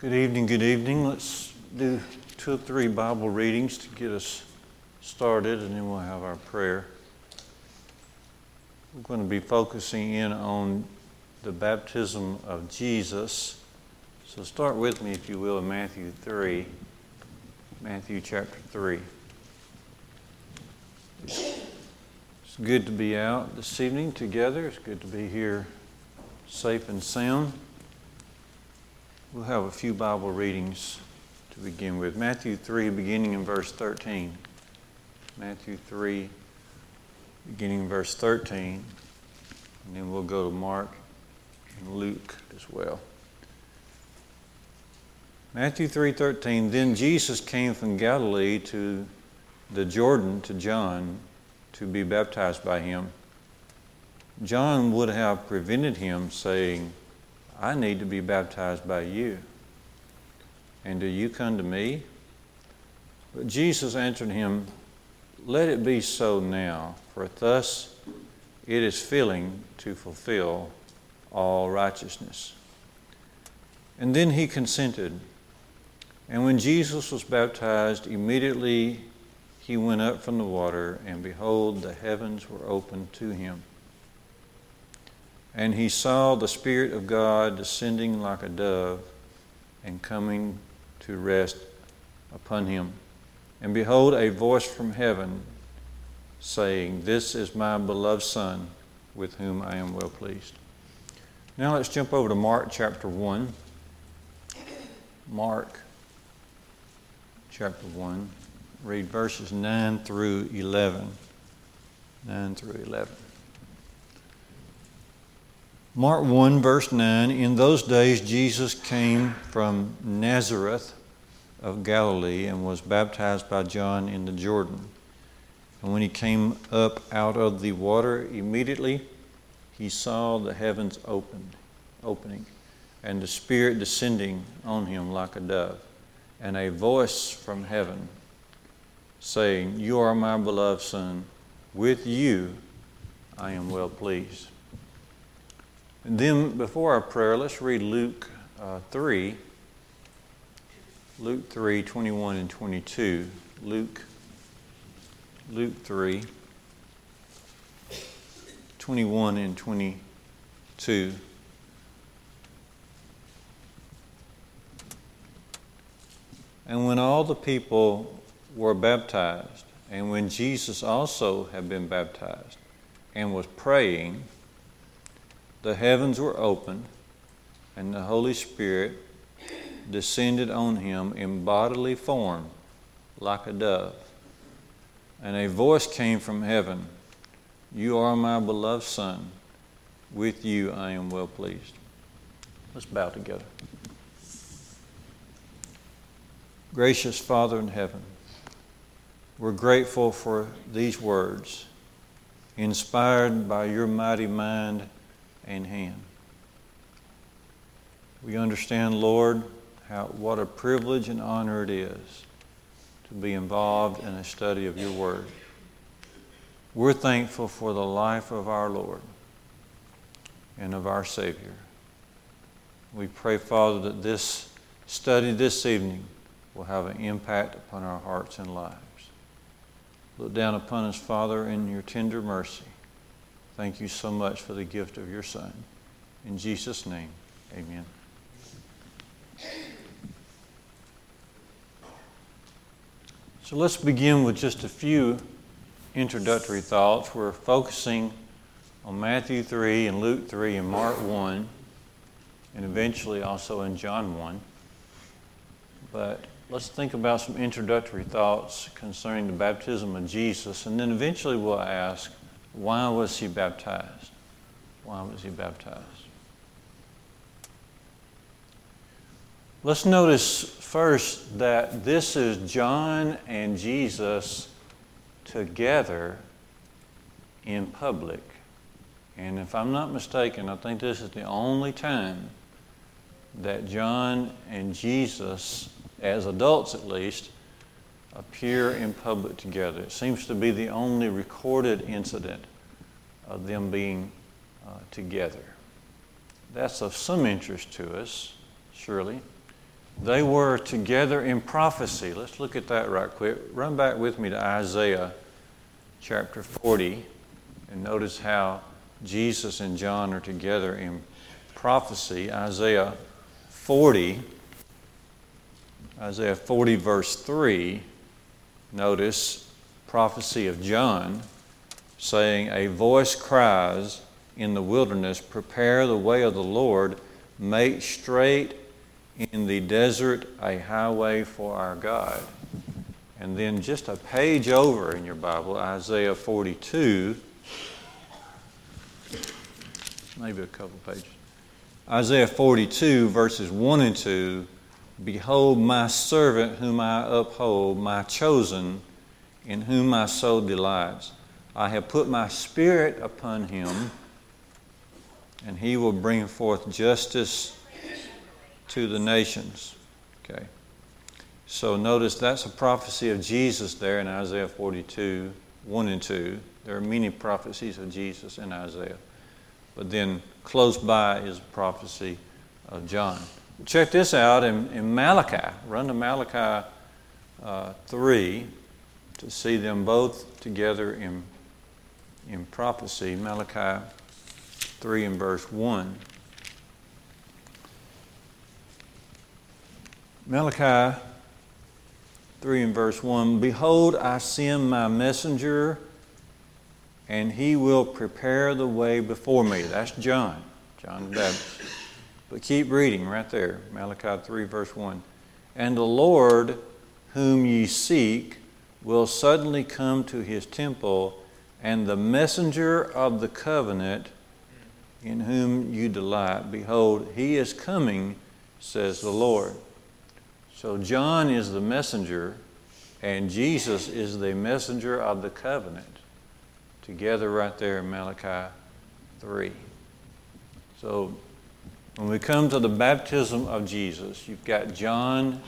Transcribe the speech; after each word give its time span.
Good 0.00 0.14
evening, 0.14 0.46
good 0.46 0.62
evening. 0.62 1.04
Let's 1.04 1.52
do 1.76 2.00
two 2.38 2.52
or 2.52 2.56
three 2.56 2.88
Bible 2.88 3.28
readings 3.28 3.76
to 3.76 3.88
get 3.90 4.10
us 4.10 4.42
started, 5.02 5.58
and 5.58 5.76
then 5.76 5.90
we'll 5.90 5.98
have 5.98 6.22
our 6.22 6.36
prayer. 6.36 6.86
We're 8.94 9.02
going 9.02 9.20
to 9.20 9.26
be 9.26 9.40
focusing 9.40 10.14
in 10.14 10.32
on 10.32 10.84
the 11.42 11.52
baptism 11.52 12.38
of 12.46 12.70
Jesus. 12.70 13.60
So 14.24 14.42
start 14.42 14.76
with 14.76 15.02
me, 15.02 15.12
if 15.12 15.28
you 15.28 15.38
will, 15.38 15.58
in 15.58 15.68
Matthew 15.68 16.12
3. 16.22 16.64
Matthew 17.82 18.22
chapter 18.22 18.58
3. 18.70 19.00
It's 21.24 22.56
good 22.62 22.86
to 22.86 22.92
be 22.92 23.18
out 23.18 23.54
this 23.54 23.78
evening 23.78 24.12
together. 24.12 24.66
It's 24.66 24.78
good 24.78 25.02
to 25.02 25.06
be 25.06 25.28
here 25.28 25.66
safe 26.48 26.88
and 26.88 27.02
sound. 27.02 27.52
We'll 29.32 29.44
have 29.44 29.62
a 29.62 29.70
few 29.70 29.94
Bible 29.94 30.32
readings 30.32 30.98
to 31.52 31.60
begin 31.60 31.98
with. 31.98 32.16
Matthew 32.16 32.56
3, 32.56 32.90
beginning 32.90 33.32
in 33.32 33.44
verse 33.44 33.70
13. 33.70 34.36
Matthew 35.38 35.76
3, 35.76 36.28
beginning 37.46 37.82
in 37.82 37.88
verse 37.88 38.16
13. 38.16 38.84
And 39.86 39.96
then 39.96 40.10
we'll 40.10 40.24
go 40.24 40.48
to 40.48 40.50
Mark 40.50 40.90
and 41.78 41.94
Luke 41.94 42.34
as 42.56 42.68
well. 42.68 42.98
Matthew 45.54 45.86
3:13 45.86 46.72
Then 46.72 46.96
Jesus 46.96 47.40
came 47.40 47.72
from 47.72 47.96
Galilee 47.96 48.58
to 48.58 49.06
the 49.70 49.84
Jordan 49.84 50.40
to 50.40 50.54
John 50.54 51.20
to 51.74 51.86
be 51.86 52.02
baptized 52.02 52.64
by 52.64 52.80
him. 52.80 53.12
John 54.42 54.90
would 54.92 55.08
have 55.08 55.46
prevented 55.46 55.98
him 55.98 56.32
saying, 56.32 56.92
I 57.60 57.74
need 57.74 57.98
to 57.98 58.06
be 58.06 58.20
baptized 58.20 58.88
by 58.88 59.02
you. 59.02 59.38
And 60.84 60.98
do 60.98 61.06
you 61.06 61.28
come 61.28 61.58
to 61.58 61.62
me? 61.62 62.02
But 63.34 63.46
Jesus 63.46 63.94
answered 63.94 64.30
him, 64.30 64.66
Let 65.44 65.68
it 65.68 65.84
be 65.84 66.00
so 66.00 66.40
now, 66.40 66.94
for 67.12 67.28
thus 67.38 67.94
it 68.66 68.82
is 68.82 69.00
filling 69.00 69.62
to 69.78 69.94
fulfill 69.94 70.70
all 71.30 71.70
righteousness. 71.70 72.54
And 73.98 74.16
then 74.16 74.30
he 74.30 74.46
consented. 74.46 75.20
And 76.28 76.44
when 76.44 76.58
Jesus 76.58 77.12
was 77.12 77.22
baptized, 77.22 78.06
immediately 78.06 79.00
he 79.60 79.76
went 79.76 80.00
up 80.00 80.22
from 80.22 80.38
the 80.38 80.44
water, 80.44 80.98
and 81.06 81.22
behold, 81.22 81.82
the 81.82 81.92
heavens 81.92 82.48
were 82.48 82.66
opened 82.66 83.12
to 83.14 83.30
him. 83.30 83.62
And 85.54 85.74
he 85.74 85.88
saw 85.88 86.34
the 86.34 86.48
Spirit 86.48 86.92
of 86.92 87.06
God 87.06 87.56
descending 87.56 88.20
like 88.20 88.42
a 88.42 88.48
dove 88.48 89.02
and 89.84 90.00
coming 90.00 90.58
to 91.00 91.16
rest 91.16 91.56
upon 92.34 92.66
him. 92.66 92.92
And 93.60 93.74
behold, 93.74 94.14
a 94.14 94.30
voice 94.30 94.64
from 94.64 94.92
heaven 94.92 95.42
saying, 96.38 97.02
This 97.04 97.34
is 97.34 97.54
my 97.54 97.78
beloved 97.78 98.22
Son, 98.22 98.68
with 99.14 99.36
whom 99.36 99.60
I 99.62 99.76
am 99.76 99.94
well 99.94 100.08
pleased. 100.08 100.54
Now 101.58 101.74
let's 101.74 101.88
jump 101.88 102.12
over 102.12 102.28
to 102.28 102.34
Mark 102.34 102.70
chapter 102.70 103.08
1. 103.08 103.52
Mark 105.30 105.80
chapter 107.50 107.86
1. 107.88 108.30
Read 108.84 109.06
verses 109.06 109.52
9 109.52 109.98
through 110.00 110.48
11. 110.54 111.08
9 112.26 112.54
through 112.54 112.82
11. 112.84 113.14
Mark 116.00 116.24
1, 116.24 116.62
verse 116.62 116.92
9 116.92 117.30
In 117.30 117.56
those 117.56 117.82
days, 117.82 118.22
Jesus 118.22 118.72
came 118.72 119.32
from 119.50 119.94
Nazareth 120.02 120.94
of 121.60 121.84
Galilee 121.84 122.46
and 122.46 122.64
was 122.64 122.80
baptized 122.80 123.50
by 123.50 123.64
John 123.64 124.08
in 124.08 124.24
the 124.24 124.32
Jordan. 124.32 124.80
And 125.82 125.92
when 125.92 126.00
he 126.00 126.08
came 126.08 126.56
up 126.72 127.02
out 127.12 127.36
of 127.36 127.60
the 127.60 127.72
water, 127.72 128.22
immediately 128.22 129.02
he 129.76 129.90
saw 129.90 130.38
the 130.38 130.54
heavens 130.54 130.98
opened, 131.04 131.54
opening, 132.02 132.46
and 133.02 133.20
the 133.20 133.26
Spirit 133.26 133.78
descending 133.78 134.42
on 134.64 134.86
him 134.86 135.12
like 135.12 135.36
a 135.36 135.40
dove, 135.40 135.80
and 136.40 136.56
a 136.56 136.70
voice 136.70 137.28
from 137.30 137.64
heaven 137.64 138.08
saying, 139.20 139.78
You 139.78 139.98
are 139.98 140.14
my 140.14 140.38
beloved 140.38 140.80
Son, 140.80 141.26
with 141.74 142.06
you 142.06 142.56
I 143.36 143.52
am 143.52 143.68
well 143.68 143.90
pleased. 143.90 144.46
And 146.04 146.18
then 146.18 146.56
before 146.56 146.94
our 146.94 147.00
prayer, 147.00 147.36
let's 147.36 147.60
read 147.60 147.82
Luke 147.82 148.30
uh, 148.60 148.80
3. 148.90 149.36
Luke 151.18 151.50
3, 151.50 151.82
21 151.82 152.36
and 152.36 152.48
22. 152.48 153.28
Luke, 153.62 154.02
Luke 155.50 155.76
3, 155.82 156.22
21 158.78 159.36
and 159.36 159.54
22. 159.54 161.12
And 166.66 166.86
when 166.86 166.98
all 166.98 167.24
the 167.24 167.34
people 167.34 168.18
were 168.56 168.72
baptized, 168.72 169.66
and 169.90 170.10
when 170.10 170.30
Jesus 170.30 170.82
also 170.82 171.44
had 171.46 171.68
been 171.68 171.86
baptized 171.88 172.56
and 173.14 173.34
was 173.34 173.46
praying, 173.46 174.24
the 175.62 175.74
heavens 175.74 176.18
were 176.18 176.38
opened, 176.38 176.84
and 177.76 177.94
the 177.94 178.02
Holy 178.02 178.34
Spirit 178.34 178.92
descended 179.90 180.50
on 180.50 180.76
him 180.76 181.12
in 181.14 181.44
bodily 181.44 181.94
form 181.94 182.46
like 183.18 183.46
a 183.46 183.52
dove. 183.52 183.94
And 185.22 185.36
a 185.36 185.48
voice 185.48 185.86
came 185.86 186.18
from 186.18 186.42
heaven 186.42 186.86
You 187.74 187.98
are 187.98 188.16
my 188.16 188.40
beloved 188.40 188.84
Son. 188.84 189.30
With 190.12 190.44
you 190.44 190.72
I 190.72 190.92
am 190.92 191.10
well 191.10 191.26
pleased. 191.26 191.74
Let's 192.74 192.86
bow 192.86 193.10
together. 193.10 193.44
Gracious 196.72 197.18
Father 197.18 197.58
in 197.58 197.68
heaven, 197.68 198.00
we're 199.38 199.52
grateful 199.52 200.12
for 200.12 200.46
these 200.72 201.00
words, 201.00 201.66
inspired 202.56 203.48
by 203.48 203.64
your 203.64 203.88
mighty 203.88 204.28
mind 204.28 204.88
and 205.50 205.66
hand. 205.66 206.00
We 208.22 208.36
understand, 208.36 208.94
Lord, 208.94 209.42
how, 209.88 210.04
what 210.06 210.38
a 210.38 210.46
privilege 210.46 211.08
and 211.08 211.20
honor 211.20 211.64
it 211.64 211.70
is 211.70 212.24
to 213.08 213.14
be 213.14 213.32
involved 213.32 214.00
in 214.02 214.08
a 214.08 214.22
study 214.22 214.66
of 214.66 214.78
your 214.78 214.92
word. 214.92 215.26
We're 216.74 216.92
thankful 216.92 217.48
for 217.48 217.72
the 217.72 217.84
life 217.84 218.30
of 218.30 218.48
our 218.48 218.70
Lord 218.70 219.00
and 220.56 220.72
of 220.72 220.86
our 220.86 221.04
Savior. 221.04 221.54
We 222.94 223.08
pray, 223.08 223.38
Father, 223.38 223.80
that 223.80 224.02
this 224.02 224.48
study 224.86 225.32
this 225.32 225.66
evening 225.66 226.04
will 226.54 226.64
have 226.64 226.86
an 226.86 226.98
impact 226.98 227.56
upon 227.56 227.82
our 227.82 227.98
hearts 227.98 228.38
and 228.38 228.54
lives. 228.54 228.76
Look 230.18 230.32
down 230.32 230.54
upon 230.54 230.84
us, 230.84 230.96
Father, 230.96 231.48
in 231.48 231.68
your 231.68 231.82
tender 231.82 232.22
mercy. 232.22 232.64
Thank 233.60 233.78
you 233.78 233.88
so 233.88 234.10
much 234.10 234.40
for 234.40 234.54
the 234.54 234.64
gift 234.64 234.96
of 234.96 235.10
your 235.10 235.22
Son. 235.22 235.52
In 236.24 236.38
Jesus' 236.38 236.86
name, 236.86 237.10
amen. 237.52 237.84
So 243.44 243.56
let's 243.56 243.76
begin 243.76 244.24
with 244.24 244.36
just 244.36 244.64
a 244.64 244.68
few 244.70 245.18
introductory 245.94 246.62
thoughts. 246.62 247.14
We're 247.14 247.32
focusing 247.32 248.14
on 248.86 248.98
Matthew 248.98 249.42
3 249.42 249.88
and 249.88 250.00
Luke 250.00 250.26
3 250.26 250.56
and 250.56 250.66
Mark 250.66 250.98
1, 251.02 251.46
and 252.54 252.64
eventually 252.64 253.22
also 253.22 253.60
in 253.60 253.76
John 253.76 254.16
1. 254.18 254.40
But 255.92 256.24
let's 256.48 256.68
think 256.68 256.94
about 256.94 257.20
some 257.20 257.36
introductory 257.36 258.04
thoughts 258.04 258.70
concerning 258.74 259.26
the 259.26 259.34
baptism 259.34 259.96
of 259.96 260.06
Jesus, 260.06 260.64
and 260.64 260.80
then 260.80 260.92
eventually 260.92 261.36
we'll 261.36 261.60
ask 261.60 262.10
why 262.52 262.88
was 262.88 263.18
he 263.18 263.28
baptized? 263.28 264.10
Why 264.84 265.02
was 265.02 265.22
he 265.22 265.30
baptized? 265.30 265.84
Let's 269.62 269.84
notice 269.84 270.42
first 270.42 271.38
that 271.38 271.84
this 271.84 272.16
is 272.16 272.50
John 272.50 273.18
and 273.26 273.58
Jesus 273.58 274.48
together 275.24 276.16
in 277.44 277.66
public. 277.66 278.22
And 279.18 279.38
if 279.38 279.54
I'm 279.54 279.70
not 279.70 279.92
mistaken, 279.92 280.48
I 280.48 280.56
think 280.56 280.80
this 280.80 281.02
is 281.02 281.10
the 281.10 281.24
only 281.24 281.72
time 281.72 282.30
that 283.42 283.66
John 283.66 284.32
and 284.48 284.74
Jesus, 284.74 285.68
as 286.00 286.24
adults 286.24 286.74
at 286.74 286.86
least, 286.86 287.30
appear 288.14 288.72
in 288.72 288.92
public 288.92 289.36
together. 289.36 289.82
It 289.82 289.92
seems 289.92 290.26
to 290.26 290.34
be 290.34 290.50
the 290.50 290.68
only 290.68 291.08
recorded 291.08 291.82
incident 291.82 292.44
of 293.28 293.46
them 293.46 293.70
being 293.70 294.10
uh, 294.66 294.78
together. 294.90 295.44
That's 296.52 296.82
of 296.82 296.96
some 296.96 297.26
interest 297.26 297.72
to 297.74 297.96
us, 297.96 298.34
surely. 298.72 299.20
They 300.02 300.22
were 300.22 300.58
together 300.58 301.22
in 301.22 301.40
prophecy. 301.40 302.12
Let's 302.14 302.40
look 302.40 302.56
at 302.56 302.66
that 302.68 302.90
right 302.90 303.10
quick. 303.10 303.38
Run 303.52 303.76
back 303.76 303.98
with 303.98 304.18
me 304.18 304.30
to 304.30 304.42
Isaiah 304.42 305.12
chapter 306.00 306.42
40 306.42 307.04
and 307.70 307.84
notice 307.84 308.18
how 308.18 308.62
Jesus 309.04 309.60
and 309.60 309.76
John 309.76 310.12
are 310.12 310.20
together 310.20 310.74
in 310.74 311.02
prophecy. 311.54 312.32
Isaiah 312.32 312.94
40, 313.50 314.20
Isaiah 316.00 316.34
40, 316.34 316.76
verse 316.76 317.16
3. 317.16 317.82
Notice 318.72 319.50
prophecy 319.86 320.46
of 320.46 320.62
John 320.62 321.22
saying, 321.98 322.48
A 322.48 322.68
voice 322.68 323.14
cries 323.14 324.00
in 324.36 324.54
the 324.54 324.62
wilderness, 324.62 325.20
Prepare 325.20 325.86
the 325.86 325.96
way 325.96 326.22
of 326.22 326.34
the 326.34 326.42
Lord, 326.42 327.00
make 327.38 327.82
straight 327.82 328.54
in 329.32 329.46
the 329.46 329.60
desert 329.60 330.26
a 330.40 330.58
highway 330.58 331.24
for 331.24 331.56
our 331.56 331.74
God. 331.74 332.22
And 333.18 333.36
then 333.36 333.60
just 333.60 333.88
a 333.88 333.96
page 333.96 334.48
over 334.48 334.96
in 334.96 335.04
your 335.04 335.14
Bible, 335.14 335.56
Isaiah 335.56 336.14
42, 336.14 337.16
maybe 340.18 340.42
a 340.42 340.46
couple 340.46 340.78
pages. 340.86 341.04
Isaiah 341.88 342.26
42, 342.26 343.08
verses 343.08 343.50
1 343.50 343.80
and 343.80 343.96
2 343.96 344.46
Behold, 345.02 345.58
my 345.58 345.86
servant 345.86 346.58
whom 346.58 346.80
I 346.80 347.06
uphold, 347.06 347.78
my 347.78 348.02
chosen, 348.02 348.82
in 349.46 349.62
whom 349.62 349.88
my 349.88 350.06
soul 350.06 350.40
delights. 350.40 351.12
I 351.56 351.68
have 351.70 351.88
put 351.88 352.08
my 352.08 352.28
spirit 352.28 353.00
upon 353.02 353.48
him, 353.48 353.90
and 355.46 355.58
he 355.58 355.76
will 355.76 355.92
bring 355.92 356.26
forth 356.26 356.70
justice 356.70 357.58
to 358.68 358.86
the 358.86 358.98
nations. 358.98 359.74
Okay. 360.24 360.44
So 361.46 361.76
notice 361.76 362.14
that's 362.14 362.46
a 362.46 362.50
prophecy 362.50 363.10
of 363.10 363.20
Jesus 363.20 363.74
there 363.74 363.98
in 364.00 364.06
Isaiah 364.06 364.46
42, 364.46 365.32
1 365.64 365.88
and 365.88 366.00
2. 366.00 366.38
There 366.64 366.76
are 366.76 366.80
many 366.80 367.10
prophecies 367.10 367.78
of 367.78 367.90
Jesus 367.90 368.38
in 368.38 368.52
Isaiah. 368.52 368.96
But 369.74 369.90
then 369.90 370.22
close 370.44 370.78
by 370.78 371.18
is 371.20 371.38
a 371.38 371.52
prophecy 371.52 372.18
of 372.68 372.86
John. 372.86 373.18
Check 373.66 373.90
this 373.90 374.14
out 374.14 374.42
in, 374.42 374.68
in 374.68 374.94
Malachi. 374.94 375.54
Run 375.68 375.86
to 375.88 375.94
Malachi 375.94 376.66
uh, 377.42 377.72
3 377.86 378.46
to 379.18 379.30
see 379.30 379.56
them 379.56 379.84
both 379.84 380.40
together 380.40 380.94
in, 380.94 381.22
in 382.28 382.46
prophecy. 382.46 383.16
Malachi 383.16 383.84
3 384.80 385.04
and 385.04 385.16
verse 385.16 385.50
1. 385.52 385.94
Malachi 390.26 390.98
3 392.40 392.62
and 392.62 392.74
verse 392.74 393.02
1 393.02 393.40
Behold, 393.40 393.94
I 393.96 394.18
send 394.18 394.70
my 394.70 394.88
messenger, 394.88 395.78
and 397.08 397.32
he 397.32 397.56
will 397.56 397.84
prepare 397.84 398.54
the 398.54 398.66
way 398.66 399.00
before 399.00 399.44
me. 399.44 399.62
That's 399.62 399.90
John, 399.92 400.42
John 400.82 401.10
the 401.10 401.16
Baptist. 401.16 401.79
But 402.30 402.42
keep 402.42 402.70
reading 402.70 403.06
right 403.06 403.28
there, 403.28 403.58
Malachi 403.72 404.22
3, 404.24 404.44
verse 404.44 404.76
1. 404.76 405.02
And 405.56 405.76
the 405.76 405.82
Lord, 405.82 406.58
whom 407.12 407.44
ye 407.44 407.66
seek, 407.66 408.36
will 408.82 409.08
suddenly 409.08 409.64
come 409.64 410.04
to 410.04 410.20
his 410.20 410.46
temple, 410.46 411.18
and 411.60 411.86
the 411.86 411.96
messenger 411.96 412.82
of 412.82 413.20
the 413.20 413.28
covenant 413.28 414.08
in 415.02 415.20
whom 415.20 415.74
you 415.74 415.88
delight, 415.88 416.52
behold, 416.52 417.12
he 417.16 417.36
is 417.36 417.52
coming, 417.52 418.14
says 418.60 419.00
the 419.00 419.10
Lord. 419.10 419.54
So 420.54 420.78
John 420.78 421.30
is 421.30 421.52
the 421.52 421.60
messenger, 421.60 422.36
and 423.02 423.28
Jesus 423.28 423.88
is 423.88 424.18
the 424.18 424.34
messenger 424.34 425.00
of 425.00 425.22
the 425.22 425.30
covenant. 425.30 425.86
Together, 426.82 427.30
right 427.30 427.56
there 427.58 427.78
in 427.78 427.90
Malachi 427.90 428.52
3. 429.20 429.52
So 430.80 431.14
when 432.00 432.08
we 432.08 432.18
come 432.18 432.48
to 432.48 432.58
the 432.58 432.66
baptism 432.66 433.46
of 433.46 433.66
Jesus, 433.66 434.26
you've 434.26 434.42
got 434.46 434.72
John 434.72 435.42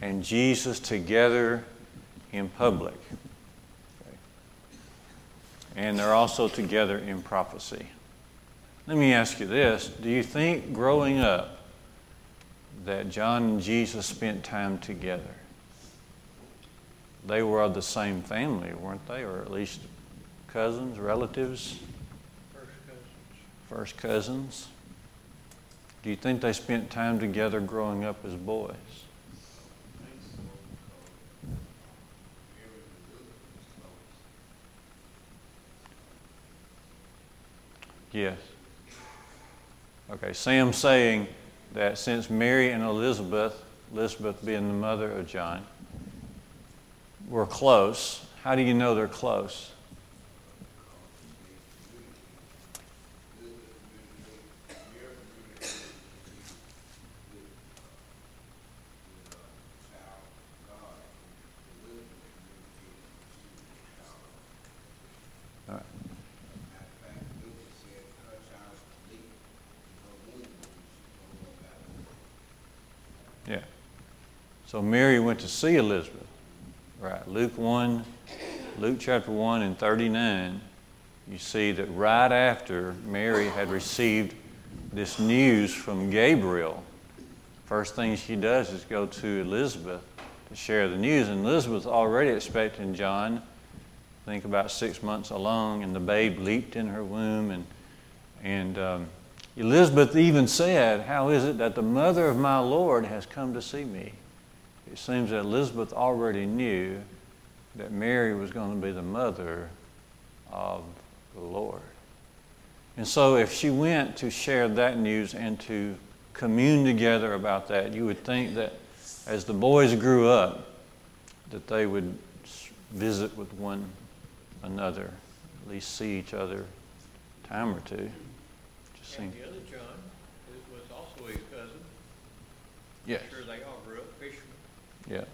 and 0.00 0.24
Jesus 0.24 0.80
together 0.80 1.64
in 2.32 2.48
public. 2.48 2.94
And 5.76 5.98
they're 5.98 6.14
also 6.14 6.48
together 6.48 6.96
in 6.96 7.22
prophecy. 7.22 7.88
Let 8.86 8.96
me 8.96 9.12
ask 9.12 9.38
you 9.38 9.46
this 9.46 9.88
Do 9.88 10.08
you 10.08 10.22
think 10.22 10.72
growing 10.72 11.18
up 11.18 11.58
that 12.86 13.10
John 13.10 13.42
and 13.42 13.60
Jesus 13.60 14.06
spent 14.06 14.44
time 14.44 14.78
together? 14.78 15.34
They 17.26 17.42
were 17.42 17.60
of 17.60 17.74
the 17.74 17.82
same 17.82 18.22
family, 18.22 18.72
weren't 18.72 19.06
they? 19.06 19.24
Or 19.24 19.42
at 19.42 19.52
least 19.52 19.80
cousins, 20.46 20.98
relatives? 20.98 21.78
First 22.54 22.70
cousins. 22.86 23.04
First 23.68 23.96
cousins. 23.98 24.68
Do 26.02 26.10
you 26.10 26.16
think 26.16 26.40
they 26.40 26.52
spent 26.52 26.90
time 26.90 27.18
together 27.18 27.60
growing 27.60 28.04
up 28.04 28.24
as 28.24 28.34
boys? 28.34 28.74
Yes. 38.12 38.38
Okay, 40.10 40.32
Sam's 40.32 40.76
saying 40.76 41.28
that 41.74 41.98
since 41.98 42.30
Mary 42.30 42.70
and 42.70 42.82
Elizabeth, 42.82 43.62
Elizabeth 43.92 44.44
being 44.44 44.66
the 44.68 44.74
mother 44.74 45.10
of 45.12 45.26
John, 45.26 45.64
were 47.28 47.46
close, 47.46 48.24
how 48.42 48.54
do 48.54 48.62
you 48.62 48.72
know 48.72 48.94
they're 48.94 49.06
close? 49.06 49.70
So 74.68 74.82
Mary 74.82 75.18
went 75.18 75.40
to 75.40 75.48
see 75.48 75.76
Elizabeth. 75.76 76.26
Right. 77.00 77.26
Luke 77.26 77.56
1, 77.56 78.04
Luke 78.78 78.98
chapter 79.00 79.30
1 79.30 79.62
and 79.62 79.78
39, 79.78 80.60
you 81.26 81.38
see 81.38 81.72
that 81.72 81.86
right 81.86 82.30
after 82.30 82.92
Mary 83.06 83.48
had 83.48 83.70
received 83.70 84.34
this 84.92 85.18
news 85.18 85.74
from 85.74 86.10
Gabriel, 86.10 86.84
first 87.64 87.96
thing 87.96 88.14
she 88.16 88.36
does 88.36 88.70
is 88.70 88.84
go 88.84 89.06
to 89.06 89.40
Elizabeth 89.40 90.02
to 90.50 90.54
share 90.54 90.86
the 90.86 90.98
news. 90.98 91.30
And 91.30 91.46
Elizabeth's 91.46 91.86
already 91.86 92.28
expecting 92.28 92.92
John, 92.92 93.38
I 93.38 94.30
think 94.30 94.44
about 94.44 94.70
six 94.70 95.02
months 95.02 95.30
along, 95.30 95.82
and 95.82 95.96
the 95.96 96.00
babe 96.00 96.40
leaped 96.40 96.76
in 96.76 96.88
her 96.88 97.02
womb. 97.02 97.52
And, 97.52 97.64
and 98.44 98.78
um, 98.78 99.06
Elizabeth 99.56 100.14
even 100.14 100.46
said, 100.46 101.06
How 101.06 101.30
is 101.30 101.46
it 101.46 101.56
that 101.56 101.74
the 101.74 101.80
mother 101.80 102.26
of 102.26 102.36
my 102.36 102.58
Lord 102.58 103.06
has 103.06 103.24
come 103.24 103.54
to 103.54 103.62
see 103.62 103.84
me? 103.84 104.12
It 104.92 104.98
seems 104.98 105.30
that 105.30 105.40
Elizabeth 105.40 105.92
already 105.92 106.46
knew 106.46 107.00
that 107.76 107.92
Mary 107.92 108.34
was 108.34 108.50
going 108.50 108.80
to 108.80 108.86
be 108.86 108.92
the 108.92 109.02
mother 109.02 109.68
of 110.52 110.82
the 111.34 111.40
Lord. 111.40 111.80
And 112.96 113.06
so, 113.06 113.36
if 113.36 113.52
she 113.52 113.70
went 113.70 114.16
to 114.18 114.30
share 114.30 114.66
that 114.68 114.98
news 114.98 115.34
and 115.34 115.60
to 115.60 115.94
commune 116.32 116.84
together 116.84 117.34
about 117.34 117.68
that, 117.68 117.92
you 117.94 118.06
would 118.06 118.24
think 118.24 118.54
that 118.54 118.72
as 119.26 119.44
the 119.44 119.52
boys 119.52 119.94
grew 119.94 120.28
up, 120.28 120.66
that 121.50 121.66
they 121.66 121.86
would 121.86 122.18
visit 122.90 123.36
with 123.36 123.52
one 123.54 123.84
another, 124.62 125.12
at 125.62 125.70
least 125.70 125.94
see 125.96 126.18
each 126.18 126.34
other 126.34 126.64
a 127.44 127.48
time 127.48 127.74
or 127.74 127.80
two. 127.80 128.10
Just 129.00 129.18
and 129.18 129.32
the 129.32 129.42
other 129.42 129.58
John 129.70 129.80
was 130.72 130.90
also 130.92 131.26
his 131.26 131.40
cousin. 131.52 131.80
Yes. 133.06 133.22
I'm 133.24 133.36
sure 133.36 133.44
they 133.44 133.62
all 133.62 133.62
grew 133.62 133.62
up 133.62 133.77
fishermen. 133.77 133.77
Yeah. 135.08 135.24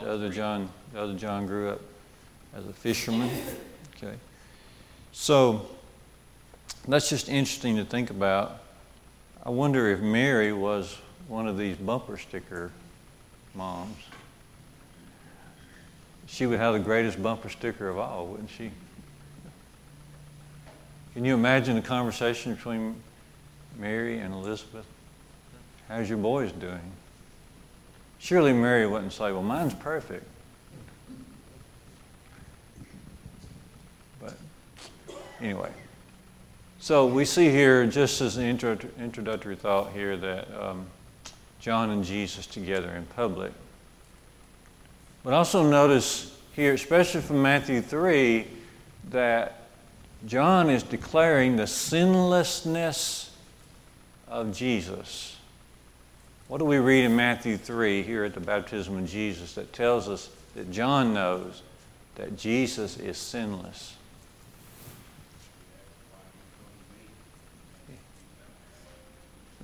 The 0.00 0.10
other 0.10 0.28
John, 0.28 0.68
the 0.92 1.00
other 1.00 1.14
John 1.14 1.46
grew 1.46 1.70
up 1.70 1.80
as 2.54 2.66
a 2.66 2.72
fisherman. 2.72 3.30
Okay. 3.96 4.14
So 5.12 5.66
that's 6.86 7.08
just 7.08 7.28
interesting 7.28 7.76
to 7.76 7.84
think 7.84 8.10
about. 8.10 8.60
I 9.44 9.50
wonder 9.50 9.90
if 9.90 10.00
Mary 10.00 10.52
was 10.52 10.98
one 11.28 11.46
of 11.46 11.56
these 11.56 11.76
bumper 11.76 12.18
sticker 12.18 12.70
moms. 13.54 13.96
She 16.26 16.46
would 16.46 16.58
have 16.58 16.74
the 16.74 16.80
greatest 16.80 17.22
bumper 17.22 17.48
sticker 17.48 17.88
of 17.88 17.98
all, 17.98 18.26
wouldn't 18.26 18.50
she? 18.50 18.70
Can 21.14 21.24
you 21.24 21.34
imagine 21.34 21.76
the 21.76 21.82
conversation 21.82 22.54
between 22.54 22.96
Mary 23.78 24.18
and 24.18 24.34
Elizabeth? 24.34 24.86
How's 25.88 26.08
your 26.08 26.18
boys 26.18 26.50
doing? 26.52 26.80
Surely 28.24 28.54
Mary 28.54 28.86
wouldn't 28.86 29.12
say, 29.12 29.32
Well, 29.32 29.42
mine's 29.42 29.74
perfect. 29.74 30.24
But 34.18 34.32
anyway. 35.42 35.68
So 36.80 37.06
we 37.06 37.26
see 37.26 37.50
here, 37.50 37.86
just 37.86 38.22
as 38.22 38.38
an 38.38 38.46
intro- 38.46 38.78
introductory 38.98 39.56
thought 39.56 39.92
here, 39.92 40.16
that 40.16 40.48
um, 40.58 40.86
John 41.60 41.90
and 41.90 42.02
Jesus 42.02 42.46
together 42.46 42.92
in 42.92 43.04
public. 43.04 43.52
But 45.22 45.34
also 45.34 45.62
notice 45.62 46.34
here, 46.54 46.72
especially 46.72 47.20
from 47.20 47.42
Matthew 47.42 47.82
3, 47.82 48.46
that 49.10 49.66
John 50.24 50.70
is 50.70 50.82
declaring 50.82 51.56
the 51.56 51.66
sinlessness 51.66 53.32
of 54.26 54.56
Jesus. 54.56 55.33
What 56.54 56.60
do 56.60 56.66
we 56.66 56.78
read 56.78 57.02
in 57.02 57.16
Matthew 57.16 57.56
3 57.56 58.04
here 58.04 58.22
at 58.22 58.32
the 58.32 58.38
baptism 58.38 58.96
of 58.96 59.10
Jesus 59.10 59.54
that 59.54 59.72
tells 59.72 60.08
us 60.08 60.30
that 60.54 60.70
John 60.70 61.12
knows 61.12 61.62
that 62.14 62.38
Jesus 62.38 62.96
is 62.96 63.18
sinless? 63.18 63.96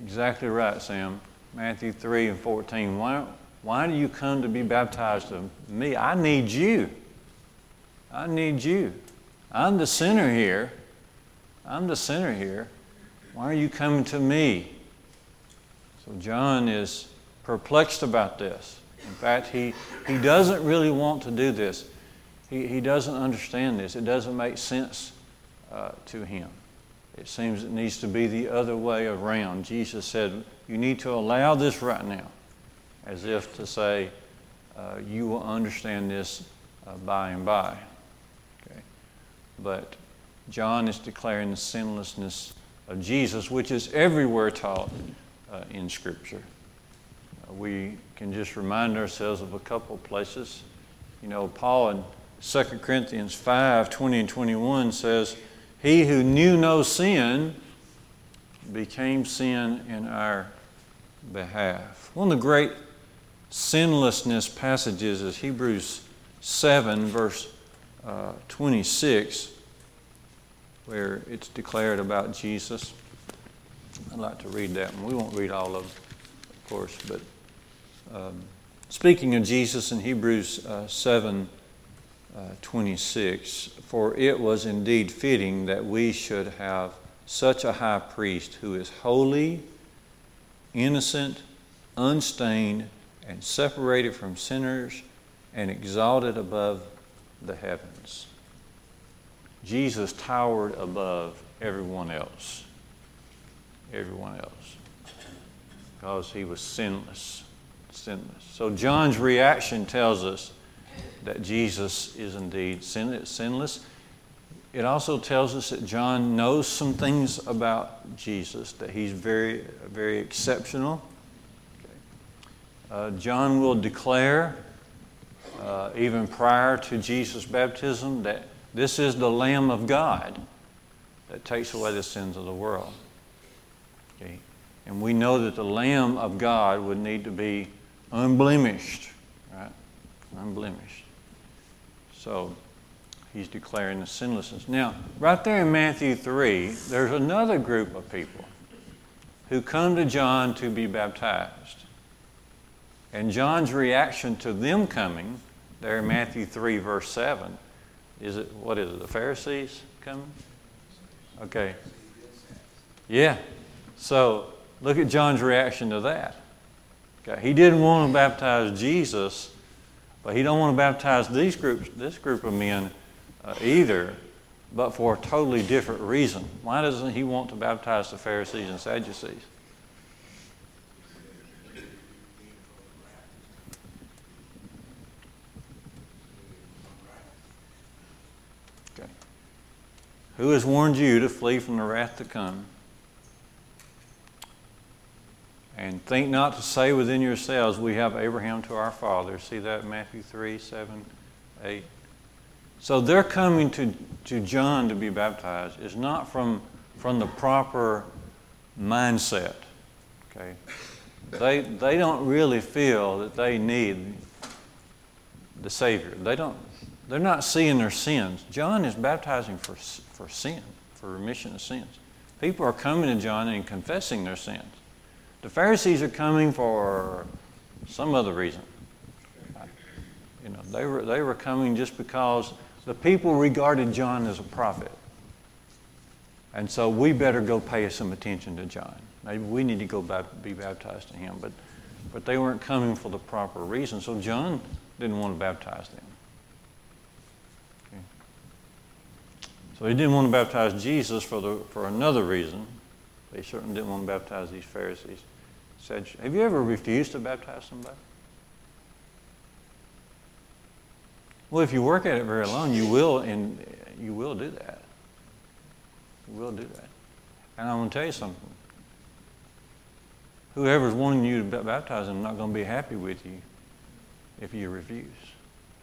Exactly 0.03 0.49
right, 0.49 0.81
Sam. 0.81 1.21
Matthew 1.53 1.93
3 1.93 2.27
and 2.27 2.37
14. 2.37 2.97
Why, 2.97 3.25
why 3.61 3.87
do 3.87 3.93
you 3.93 4.09
come 4.09 4.41
to 4.41 4.49
be 4.49 4.61
baptized 4.61 5.31
of 5.31 5.49
me? 5.69 5.95
I 5.95 6.13
need 6.13 6.49
you. 6.49 6.89
I 8.11 8.27
need 8.27 8.61
you. 8.61 8.91
I'm 9.49 9.77
the 9.77 9.87
sinner 9.87 10.29
here. 10.29 10.73
I'm 11.65 11.87
the 11.87 11.95
sinner 11.95 12.33
here. 12.33 12.67
Why 13.33 13.45
are 13.45 13.53
you 13.53 13.69
coming 13.69 14.03
to 14.03 14.19
me? 14.19 14.80
John 16.19 16.67
is 16.67 17.07
perplexed 17.43 18.03
about 18.03 18.37
this. 18.37 18.79
In 19.07 19.13
fact, 19.15 19.47
he, 19.47 19.73
he 20.07 20.17
doesn't 20.17 20.63
really 20.63 20.91
want 20.91 21.23
to 21.23 21.31
do 21.31 21.51
this. 21.51 21.85
He, 22.49 22.67
he 22.67 22.81
doesn't 22.81 23.15
understand 23.15 23.79
this. 23.79 23.95
It 23.95 24.05
doesn't 24.05 24.35
make 24.35 24.57
sense 24.57 25.11
uh, 25.71 25.91
to 26.07 26.25
him. 26.25 26.49
It 27.17 27.27
seems 27.27 27.63
it 27.63 27.71
needs 27.71 27.99
to 27.99 28.07
be 28.07 28.27
the 28.27 28.49
other 28.49 28.75
way 28.75 29.07
around. 29.07 29.65
Jesus 29.65 30.05
said, 30.05 30.43
You 30.67 30.77
need 30.77 30.99
to 30.99 31.11
allow 31.11 31.55
this 31.55 31.81
right 31.81 32.05
now, 32.05 32.27
as 33.05 33.25
if 33.25 33.55
to 33.57 33.65
say, 33.65 34.09
uh, 34.77 34.97
You 35.07 35.27
will 35.27 35.43
understand 35.43 36.09
this 36.09 36.43
uh, 36.87 36.95
by 36.97 37.31
and 37.31 37.45
by. 37.45 37.75
Okay? 38.65 38.79
But 39.59 39.95
John 40.49 40.87
is 40.87 40.99
declaring 40.99 41.51
the 41.51 41.57
sinlessness 41.57 42.53
of 42.87 43.01
Jesus, 43.01 43.51
which 43.51 43.71
is 43.71 43.91
everywhere 43.93 44.51
taught 44.51 44.89
uh, 45.51 45.63
in 45.71 45.89
Scripture. 45.89 46.41
Uh, 47.47 47.53
we 47.53 47.97
can 48.15 48.33
just 48.33 48.55
remind 48.55 48.97
ourselves 48.97 49.41
of 49.41 49.53
a 49.53 49.59
couple 49.59 49.97
places. 49.97 50.63
You 51.21 51.27
know, 51.27 51.47
Paul 51.47 51.89
in 51.89 52.03
2 52.41 52.63
Corinthians 52.79 53.33
5 53.35 53.89
20 53.89 54.19
and 54.19 54.29
21 54.29 54.91
says, 54.91 55.35
he 55.81 56.05
who 56.05 56.21
knew 56.21 56.57
no 56.57 56.83
sin 56.83 57.55
became 58.71 59.25
sin 59.25 59.83
in 59.89 60.07
our 60.07 60.47
behalf. 61.33 62.11
One 62.13 62.31
of 62.31 62.37
the 62.37 62.41
great 62.41 62.71
sinlessness 63.49 64.47
passages 64.47 65.21
is 65.21 65.37
Hebrews 65.37 66.01
7, 66.39 67.05
verse 67.07 67.51
uh, 68.05 68.33
26, 68.47 69.49
where 70.85 71.21
it's 71.27 71.47
declared 71.47 71.99
about 71.99 72.31
Jesus. 72.33 72.93
I'd 74.11 74.19
like 74.19 74.39
to 74.39 74.49
read 74.49 74.73
that 74.75 74.93
one. 74.95 75.05
We 75.05 75.13
won't 75.13 75.35
read 75.35 75.51
all 75.51 75.75
of 75.75 75.85
it, 75.85 76.55
of 76.55 76.69
course, 76.69 76.97
but 77.07 77.21
um, 78.13 78.41
speaking 78.89 79.35
of 79.35 79.43
Jesus 79.43 79.91
in 79.91 79.99
Hebrews 79.99 80.65
uh, 80.65 80.87
7, 80.87 81.47
uh, 82.35 82.39
26 82.61 83.67
For 83.85 84.15
it 84.15 84.39
was 84.39 84.65
indeed 84.65 85.11
fitting 85.11 85.65
that 85.65 85.85
we 85.85 86.11
should 86.11 86.47
have 86.57 86.93
such 87.25 87.63
a 87.63 87.73
high 87.73 87.99
priest 87.99 88.55
who 88.55 88.75
is 88.75 88.89
holy, 89.01 89.63
innocent, 90.73 91.41
unstained, 91.97 92.89
and 93.27 93.43
separated 93.43 94.15
from 94.15 94.35
sinners 94.35 95.01
and 95.53 95.69
exalted 95.69 96.37
above 96.37 96.83
the 97.41 97.55
heavens. 97.55 98.27
Jesus 99.63 100.13
towered 100.13 100.73
above 100.75 101.41
everyone 101.61 102.11
else. 102.11 102.63
Everyone 103.93 104.37
else. 104.37 104.77
Because 105.99 106.31
he 106.31 106.45
was 106.45 106.61
sinless. 106.61 107.43
Sinless. 107.91 108.43
So 108.53 108.69
John's 108.69 109.17
reaction 109.17 109.85
tells 109.85 110.23
us 110.23 110.51
that 111.23 111.41
Jesus 111.41 112.15
is 112.15 112.35
indeed 112.35 112.83
sin- 112.83 113.25
sinless. 113.25 113.85
It 114.73 114.85
also 114.85 115.19
tells 115.19 115.55
us 115.55 115.69
that 115.71 115.85
John 115.85 116.35
knows 116.35 116.67
some 116.67 116.93
things 116.93 117.45
about 117.45 118.15
Jesus, 118.15 118.71
that 118.73 118.89
he's 118.89 119.11
very, 119.11 119.65
very 119.87 120.19
exceptional. 120.19 121.01
Uh, 122.89 123.11
John 123.11 123.61
will 123.61 123.75
declare, 123.75 124.55
uh, 125.61 125.91
even 125.97 126.27
prior 126.27 126.77
to 126.77 126.97
Jesus' 126.97 127.45
baptism, 127.45 128.23
that 128.23 128.43
this 128.73 128.97
is 128.99 129.17
the 129.17 129.29
Lamb 129.29 129.69
of 129.69 129.87
God 129.87 130.39
that 131.29 131.43
takes 131.43 131.73
away 131.73 131.93
the 131.93 132.03
sins 132.03 132.37
of 132.37 132.45
the 132.45 132.53
world. 132.53 132.93
Okay? 134.21 134.39
And 134.85 135.01
we 135.01 135.13
know 135.13 135.43
that 135.43 135.55
the 135.55 135.63
Lamb 135.63 136.17
of 136.17 136.37
God 136.37 136.81
would 136.81 136.97
need 136.97 137.23
to 137.25 137.31
be 137.31 137.67
unblemished, 138.11 139.09
right? 139.53 139.71
Unblemished. 140.37 141.03
So 142.15 142.55
he's 143.33 143.47
declaring 143.47 143.99
the 143.99 144.07
sinlessness. 144.07 144.67
Now, 144.67 144.95
right 145.19 145.43
there 145.43 145.61
in 145.61 145.71
Matthew 145.71 146.15
3, 146.15 146.67
there's 146.89 147.11
another 147.11 147.59
group 147.59 147.95
of 147.95 148.11
people 148.11 148.45
who 149.49 149.61
come 149.61 149.95
to 149.95 150.05
John 150.05 150.55
to 150.55 150.69
be 150.69 150.87
baptized. 150.87 151.77
And 153.13 153.31
John's 153.31 153.73
reaction 153.73 154.37
to 154.37 154.53
them 154.53 154.87
coming, 154.87 155.39
there 155.81 155.99
in 155.99 156.07
Matthew 156.07 156.45
3, 156.45 156.77
verse 156.77 157.09
7, 157.09 157.57
is 158.21 158.37
it, 158.37 158.53
what 158.53 158.77
is 158.77 158.91
it, 158.91 158.99
the 158.99 159.07
Pharisees 159.07 159.81
coming? 160.01 160.31
Okay. 161.41 161.75
Yeah. 163.09 163.37
So 164.01 164.47
look 164.81 164.97
at 164.97 165.07
John's 165.07 165.41
reaction 165.41 165.91
to 165.91 166.01
that. 166.01 166.35
Okay. 167.25 167.41
He 167.41 167.53
didn't 167.53 167.79
want 167.79 168.09
to 168.09 168.13
baptize 168.13 168.77
Jesus 168.77 169.51
but 170.23 170.35
he 170.35 170.43
don't 170.43 170.59
want 170.59 170.73
to 170.73 170.77
baptize 170.77 171.27
these 171.27 171.55
groups, 171.55 171.89
this 171.95 172.17
group 172.17 172.43
of 172.43 172.53
men 172.53 172.91
uh, 173.43 173.55
either, 173.61 174.15
but 174.73 174.91
for 174.91 175.15
a 175.15 175.17
totally 175.17 175.63
different 175.63 176.01
reason. 176.01 176.47
Why 176.61 176.81
doesn't 176.81 177.13
he 177.13 177.23
want 177.23 177.49
to 177.49 177.55
baptize 177.55 178.11
the 178.11 178.17
Pharisees 178.17 178.69
and 178.69 178.79
Sadducees? 178.79 179.41
Who 190.37 190.49
has 190.51 190.65
warned 190.65 190.97
you 190.97 191.19
to 191.19 191.29
flee 191.29 191.59
from 191.59 191.77
the 191.77 191.83
wrath 191.83 192.17
to 192.17 192.23
come? 192.23 192.65
And 195.81 196.05
think 196.05 196.29
not 196.29 196.57
to 196.57 196.61
say 196.61 196.93
within 196.93 197.21
yourselves, 197.21 197.79
We 197.79 197.95
have 197.95 198.15
Abraham 198.15 198.61
to 198.63 198.75
our 198.75 198.91
father. 198.91 199.39
See 199.39 199.57
that 199.57 199.83
Matthew 199.83 200.21
3, 200.21 200.59
7, 200.59 201.03
8. 201.63 201.83
So 202.79 203.01
they're 203.01 203.23
coming 203.23 203.71
to, 203.71 203.91
to 204.25 204.41
John 204.41 204.89
to 204.89 204.95
be 204.95 205.09
baptized 205.09 205.81
is 205.81 205.95
not 205.95 206.31
from, 206.31 206.61
from 206.97 207.17
the 207.17 207.25
proper 207.25 208.03
mindset. 208.79 209.55
Okay? 210.29 210.53
They, 211.31 211.61
they 211.61 211.97
don't 211.97 212.27
really 212.27 212.61
feel 212.61 213.17
that 213.17 213.33
they 213.33 213.57
need 213.57 214.13
the 215.63 215.71
Savior. 215.71 216.11
They 216.11 216.35
don't, 216.35 216.57
they're 217.09 217.17
not 217.17 217.43
seeing 217.43 217.79
their 217.79 217.89
sins. 217.89 218.45
John 218.51 218.85
is 218.85 218.93
baptizing 218.93 219.57
for, 219.57 219.73
for 219.73 220.29
sin, 220.29 220.61
for 220.93 221.11
remission 221.11 221.55
of 221.55 221.61
sins. 221.61 221.97
People 222.39 222.67
are 222.67 222.73
coming 222.73 223.15
to 223.15 223.19
John 223.19 223.47
and 223.47 223.65
confessing 223.65 224.23
their 224.23 224.35
sins. 224.35 224.75
The 225.41 225.49
Pharisees 225.49 226.01
are 226.01 226.09
coming 226.09 226.51
for 226.51 227.25
some 227.87 228.13
other 228.13 228.33
reason. 228.33 228.61
You 230.43 230.49
know, 230.49 230.61
they 230.71 230.85
were, 230.85 231.03
they 231.03 231.21
were 231.21 231.35
coming 231.35 231.75
just 231.75 231.97
because 231.97 232.53
the 232.85 232.93
people 232.93 233.35
regarded 233.35 233.93
John 233.93 234.27
as 234.27 234.39
a 234.39 234.43
prophet. 234.43 234.91
And 236.53 236.69
so 236.69 236.89
we 236.89 237.13
better 237.13 237.41
go 237.41 237.59
pay 237.59 237.87
some 237.89 238.11
attention 238.11 238.57
to 238.57 238.65
John. 238.65 238.95
Maybe 239.23 239.43
we 239.43 239.63
need 239.63 239.79
to 239.79 239.85
go 239.85 240.01
be 240.43 240.53
baptized 240.53 241.09
to 241.09 241.15
him. 241.15 241.35
But, 241.39 241.51
but 242.11 242.25
they 242.25 242.37
weren't 242.37 242.61
coming 242.61 242.95
for 242.95 243.09
the 243.09 243.19
proper 243.19 243.63
reason. 243.63 244.01
So 244.01 244.19
John 244.19 244.59
didn't 244.99 245.19
want 245.19 245.35
to 245.35 245.39
baptize 245.39 245.87
them. 245.89 246.01
So 249.81 249.87
he 249.87 249.95
didn't 249.95 250.13
want 250.13 250.27
to 250.27 250.31
baptize 250.31 250.83
Jesus 250.83 251.23
for, 251.23 251.41
the, 251.41 251.57
for 251.69 251.87
another 251.87 252.23
reason. 252.23 252.67
They 253.31 253.41
certainly 253.41 253.73
didn't 253.73 253.89
want 253.89 254.03
to 254.03 254.07
baptize 254.07 254.51
these 254.51 254.63
Pharisees. 254.63 255.17
Said, 255.81 256.07
have 256.21 256.33
you 256.33 256.41
ever 256.41 256.61
refused 256.61 257.11
to 257.13 257.19
baptize 257.19 257.65
somebody? 257.65 257.95
Well, 261.49 261.63
if 261.63 261.73
you 261.73 261.81
work 261.81 262.05
at 262.05 262.17
it 262.17 262.23
very 262.23 262.45
long, 262.45 262.73
you 262.73 262.87
will, 262.87 263.19
and 263.19 263.63
you 263.99 264.13
will 264.13 264.35
do 264.35 264.49
that. 264.51 264.81
You 266.27 266.39
will 266.39 266.51
do 266.51 266.63
that. 266.63 266.87
And 267.57 267.67
I'm 267.67 267.79
going 267.79 267.89
to 267.89 267.93
tell 267.93 268.05
you 268.05 268.11
something. 268.11 268.49
Whoever's 270.55 270.93
wanting 270.93 271.25
you 271.25 271.49
to 271.49 271.63
baptize 271.63 272.07
them 272.07 272.21
not 272.21 272.37
going 272.37 272.51
to 272.51 272.53
be 272.53 272.63
happy 272.63 272.95
with 272.95 273.25
you 273.25 273.41
if 274.39 274.53
you 274.53 274.69
refuse. 274.69 275.07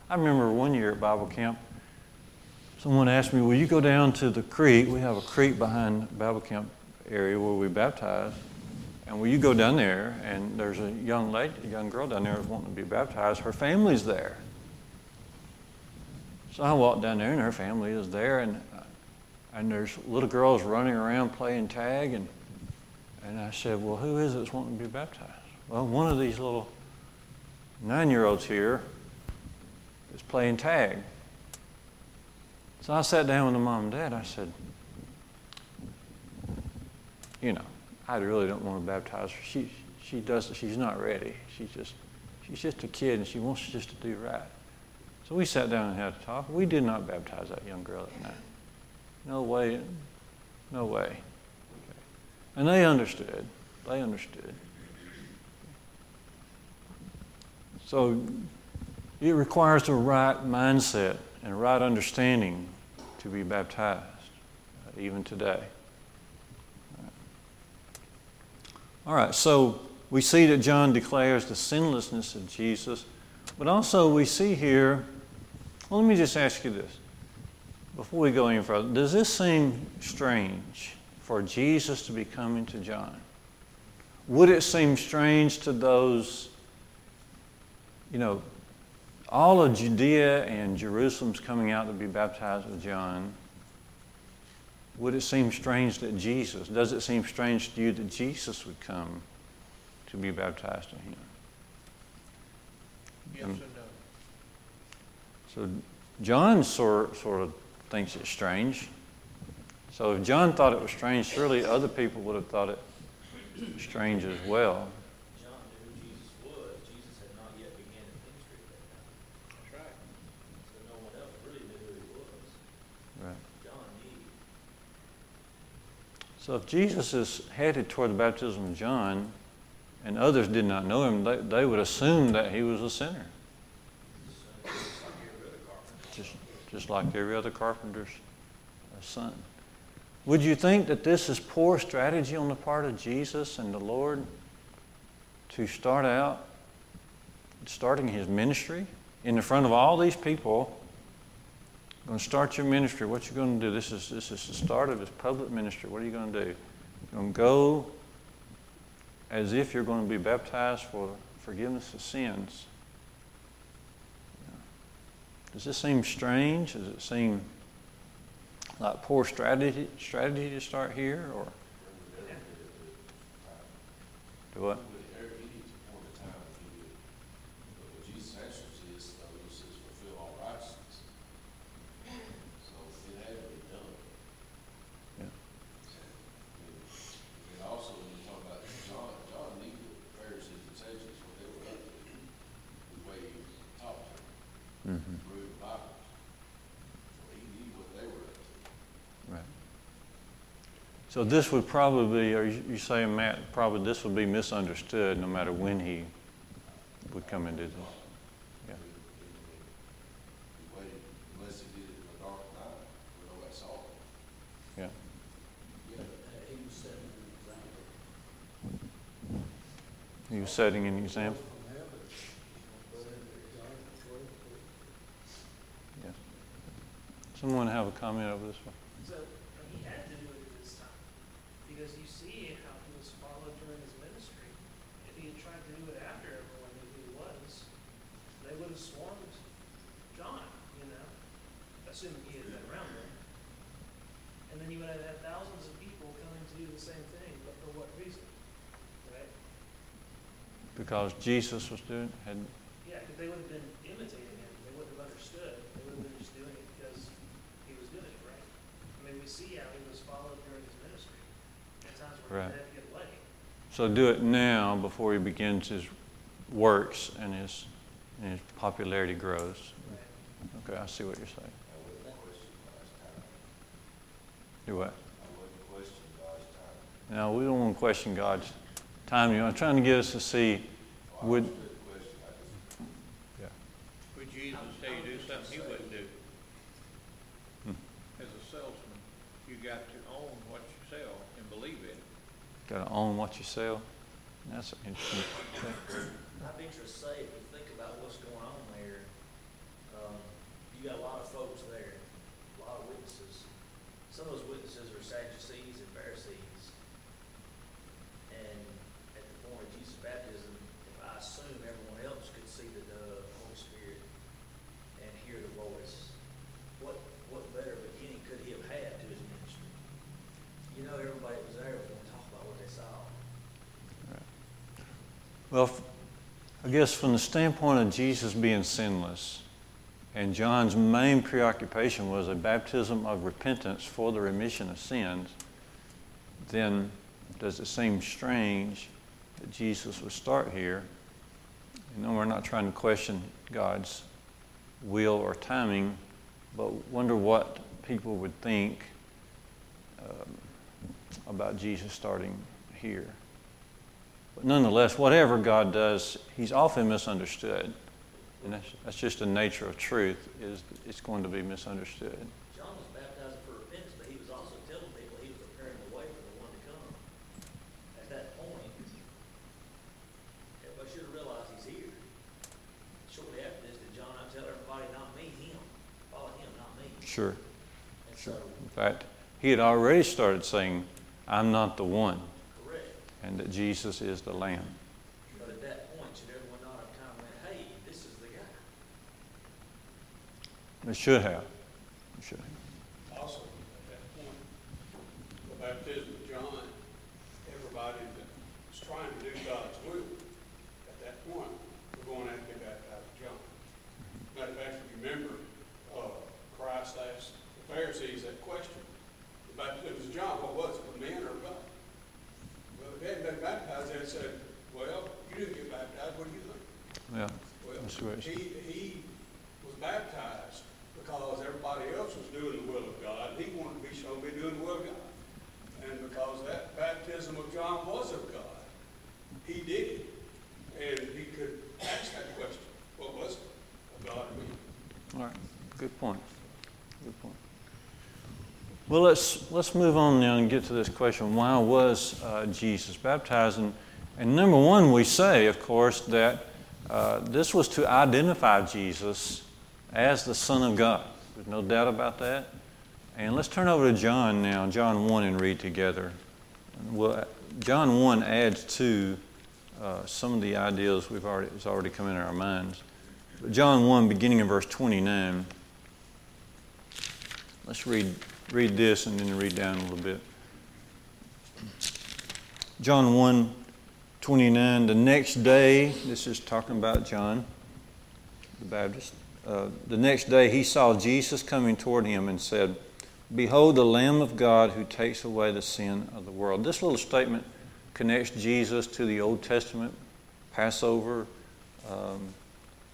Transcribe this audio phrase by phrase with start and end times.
[0.09, 1.59] I remember one year at Bible camp,
[2.79, 4.89] someone asked me, Will you go down to the creek?
[4.89, 6.71] We have a creek behind Bible camp
[7.11, 8.33] area where we baptize.
[9.09, 10.15] And will you go down there?
[10.23, 13.41] And there's a young lady, a young girl down there wanting to be baptized.
[13.41, 14.37] Her family's there.
[16.53, 18.83] So I walked down there, and her family is there, and uh,
[19.55, 22.29] and there's little girls running around playing tag, and
[23.25, 25.33] and I said, Well, who is it that's wanting to be baptized?
[25.69, 26.69] Well, one of these little
[27.83, 28.83] nine-year-olds here
[30.15, 30.99] is playing tag.
[32.83, 34.13] So I sat down with the mom and dad.
[34.13, 34.51] I said,
[37.43, 37.65] you know,
[38.09, 39.43] I really don't want to baptize her.
[39.45, 39.71] She,
[40.03, 41.35] she does, she's not ready.
[41.57, 41.93] She's just,
[42.47, 44.41] she's just a kid and she wants just to do right.
[45.29, 46.49] So we sat down and had a talk.
[46.49, 48.41] We did not baptize that young girl that night.
[49.27, 49.81] No way,
[50.71, 51.05] no way.
[51.05, 51.99] Okay.
[52.57, 53.45] And they understood.
[53.87, 54.55] They understood.
[57.85, 58.23] So
[59.21, 62.69] it requires a right mindset and right understanding
[63.19, 64.05] to be baptized,
[64.87, 65.63] uh, even today.
[69.09, 73.07] All right, so we see that John declares the sinlessness of Jesus,
[73.59, 75.07] but also we see here,
[75.89, 76.99] well, let me just ask you this
[77.97, 78.87] before we go any further.
[78.87, 83.19] Does this seem strange for Jesus to be coming to John?
[84.27, 86.51] Would it seem strange to those,
[88.13, 88.43] you know,
[89.31, 93.33] all of Judea and Jerusalem's coming out to be baptized with John?
[94.99, 98.81] Would it seem strange that Jesus, does it seem strange to you that Jesus would
[98.81, 99.23] come
[100.09, 101.17] to be baptized in him?
[103.35, 103.65] Yes and no.
[105.55, 105.69] So
[106.21, 107.55] John sort, sort of
[107.91, 108.89] thinks it's strange.
[109.93, 112.79] So if John thought it was strange, surely other people would have thought it
[113.79, 114.89] strange as well.
[115.43, 116.79] John knew who Jesus was.
[116.87, 119.07] Jesus had not yet began his ministry at that time.
[119.51, 119.99] That's right.
[120.71, 122.47] So no one else really knew who he was.
[123.19, 123.43] Right.
[123.67, 124.23] John knew.
[126.49, 129.31] So if Jesus is headed toward the baptism of John,
[130.03, 133.27] and others did not know him, they, they would assume that he was a sinner,
[136.15, 136.31] just,
[136.71, 138.09] just like every other carpenter's
[139.03, 139.35] son.
[140.25, 143.79] Would you think that this is poor strategy on the part of Jesus and the
[143.79, 144.25] Lord
[145.51, 146.47] to start out,
[147.67, 148.87] starting his ministry
[149.23, 150.78] in the front of all these people?
[152.09, 153.07] Going to start your ministry.
[153.07, 153.71] What you going to do?
[153.71, 155.91] This is this is the start of his public ministry.
[155.91, 156.47] What are you going to do?
[156.47, 157.87] You're going to go
[159.31, 162.65] as if you're going to be baptized for forgiveness of sins.
[165.53, 166.73] Does this seem strange?
[166.73, 167.43] Does it seem
[168.81, 171.47] like poor strategy strategy to start here, or
[174.55, 174.79] do what?
[178.07, 181.05] Jesus answers is, though, he says, fulfill all righteousness.
[182.63, 182.75] So
[183.11, 183.95] it had to be done.
[185.19, 185.33] Yeah.
[187.55, 191.49] And also, when you talk about John, John knew the Pharisees and Sadducees, what they
[191.51, 194.23] were up to, the way he was taught to them,
[194.89, 195.17] Mm-hmm.
[195.29, 195.35] So
[198.01, 198.19] to.
[199.29, 199.43] Right.
[201.11, 205.53] So this would probably, are you saying, Matt, probably this would be misunderstood no matter
[205.53, 206.05] when he
[207.13, 207.75] would come do this?
[208.69, 208.75] Yeah.
[214.79, 216.05] Yeah,
[216.49, 217.83] he was setting an example.
[220.31, 221.43] He was setting an example.
[226.05, 226.11] Yeah.
[227.39, 228.75] Someone have a comment over this one?
[229.07, 229.15] So
[229.71, 230.99] he had to do it at this time,
[231.71, 234.51] because you see how he was followed during his ministry.
[235.07, 237.63] If he had tried to do it after everyone knew who he was,
[238.43, 239.31] they would have swarmed
[240.19, 240.51] John,
[240.83, 241.07] you know,
[241.87, 243.11] assuming he had been around them.
[244.51, 247.39] And then you would have had thousands of people coming to do the same thing,
[247.47, 248.27] but for what reason?
[249.15, 249.31] Right?
[250.75, 252.43] Because Jesus was doing, had,
[252.83, 254.51] Yeah, because they would have been imitating him.
[254.67, 255.55] They wouldn't have understood.
[255.79, 257.07] They would have been just doing it because
[257.71, 258.43] he was doing it, right?
[258.43, 261.19] I mean, we see how he was followed during his ministry.
[261.87, 262.51] At times where Right.
[262.53, 263.07] he had to get away.
[263.73, 265.85] so do it now before he begins his
[266.53, 267.67] works and his,
[268.23, 269.73] and his popularity grows.
[269.91, 270.71] Right.
[270.71, 271.39] Okay, I see what you're saying.
[271.41, 273.23] I wouldn't question God's time.
[274.67, 274.93] Do what?
[274.93, 276.45] I wouldn't question God's
[277.09, 277.17] time.
[277.17, 278.53] No, we don't want to question God's
[279.07, 279.41] timing.
[279.41, 280.63] I'm trying to get us to see
[281.23, 281.45] would.
[284.17, 286.05] Would Jesus tell you to do something he wouldn't do?
[287.65, 287.75] Hmm.
[288.21, 288.99] As a salesman,
[289.49, 291.97] you got to own what you sell and believe it.
[292.69, 293.81] Got to own what you sell.
[294.53, 295.25] That's an interesting.
[295.25, 296.13] thing.
[296.45, 299.09] I'd venture to say, if you think about what's going on there,
[299.97, 300.17] um,
[300.77, 303.49] you got a lot of folks there, a lot of witnesses.
[304.13, 306.63] Some of those witnesses are Sadducees and Pharisees.
[308.33, 308.61] And
[309.17, 310.53] at the point of Jesus' baptism,
[310.93, 314.01] if I assume everyone else could see the dove, Holy Spirit,
[315.05, 316.15] and hear the voice,
[316.81, 316.97] what,
[317.33, 319.73] what better beginning could he have had to his ministry?
[320.79, 323.09] You know, everybody that was there was going to talk about what they saw.
[325.51, 325.71] Well,
[326.63, 329.41] I guess from the standpoint of Jesus being sinless,
[330.15, 335.31] and John's main preoccupation was a baptism of repentance for the remission of sins,
[336.51, 336.91] then
[337.39, 338.89] does it seem strange
[339.41, 340.83] that Jesus would start here?
[341.97, 344.03] You know, we're not trying to question God's
[344.83, 345.97] will or timing,
[346.59, 348.83] but wonder what people would think
[350.01, 350.37] um,
[351.27, 352.37] about Jesus starting
[352.75, 353.07] here.
[354.39, 357.75] But nonetheless, whatever God does, He's often misunderstood.
[358.45, 362.17] And that's, that's just the nature of truth, is it's going to be misunderstood.
[362.57, 365.97] John was baptizing for repentance, but he was also telling people he was preparing the
[365.99, 366.87] way for the one to come.
[367.99, 368.63] At that point,
[370.63, 371.91] everybody should have realized he's here.
[373.11, 375.59] Shortly after this, did John not tell everybody, not me, him?
[376.15, 376.87] Follow him, not me.
[377.03, 377.35] Sure.
[377.35, 378.39] And Sure.
[378.39, 379.03] so, In fact,
[379.43, 380.87] He had already started saying,
[381.27, 382.23] I'm not the one.
[383.29, 384.65] And that Jesus is the Lamb.
[385.39, 388.33] But at that point, should everyone not have kind of went, hey, this is the
[388.33, 388.49] guy?
[390.89, 391.45] They should have.
[392.17, 393.21] They should have.
[393.21, 394.41] Also, at that point,
[395.53, 396.65] the baptism of John,
[397.53, 398.29] everybody that
[398.73, 400.09] was trying to do God's will,
[400.89, 401.53] at that point,
[402.01, 403.39] were going to have to be baptized with John.
[404.41, 405.37] Matter of fact, if you remember,
[405.93, 406.17] uh,
[406.57, 408.81] Christ asked the Pharisees that question.
[409.53, 411.61] The baptism of John, what was it, of men or of God?
[412.81, 414.39] Well, if they hadn't been baptized, they'd said,
[414.73, 416.98] well, you didn't get baptized, what do you think?
[417.15, 417.27] Yeah.
[417.67, 418.19] Well, That's right.
[418.19, 419.03] he, he
[419.65, 420.63] was baptized
[421.01, 423.31] because everybody else was doing the will of God.
[423.39, 425.91] He wanted to be shown to be doing the will of God.
[425.91, 428.43] And because that baptism of John was of God,
[429.47, 430.07] he did it.
[430.81, 432.59] And he could ask that question,
[432.99, 433.39] what was it?
[434.01, 434.27] Of God?
[435.17, 435.37] All right.
[435.79, 436.21] Good point.
[437.05, 437.35] Good point.
[438.89, 442.97] Well, let's let's move on now and get to this question: Why was uh, Jesus
[442.97, 443.59] baptized?
[443.59, 443.75] And,
[444.19, 446.47] and number one, we say, of course, that
[446.91, 449.43] uh, this was to identify Jesus
[449.93, 451.05] as the Son of God.
[451.35, 452.49] There's no doubt about that.
[453.17, 456.13] And let's turn over to John now, John one, and read together.
[456.91, 457.27] Well,
[457.61, 459.19] John one adds to
[459.83, 462.83] uh, some of the ideas we've already has already come into our minds.
[463.41, 465.47] But John 1, beginning in verse 29.
[467.65, 468.13] Let's read,
[468.51, 470.21] read this and then read down a little bit.
[472.81, 473.55] John 1,
[474.21, 474.87] 29.
[474.87, 477.45] The next day, this is talking about John
[478.59, 479.15] the Baptist.
[479.47, 482.77] Uh, the next day, he saw Jesus coming toward him and said,
[483.35, 486.65] Behold, the Lamb of God who takes away the sin of the world.
[486.65, 487.45] This little statement
[487.95, 489.95] connects Jesus to the Old Testament
[490.53, 491.27] Passover
[491.91, 492.29] um,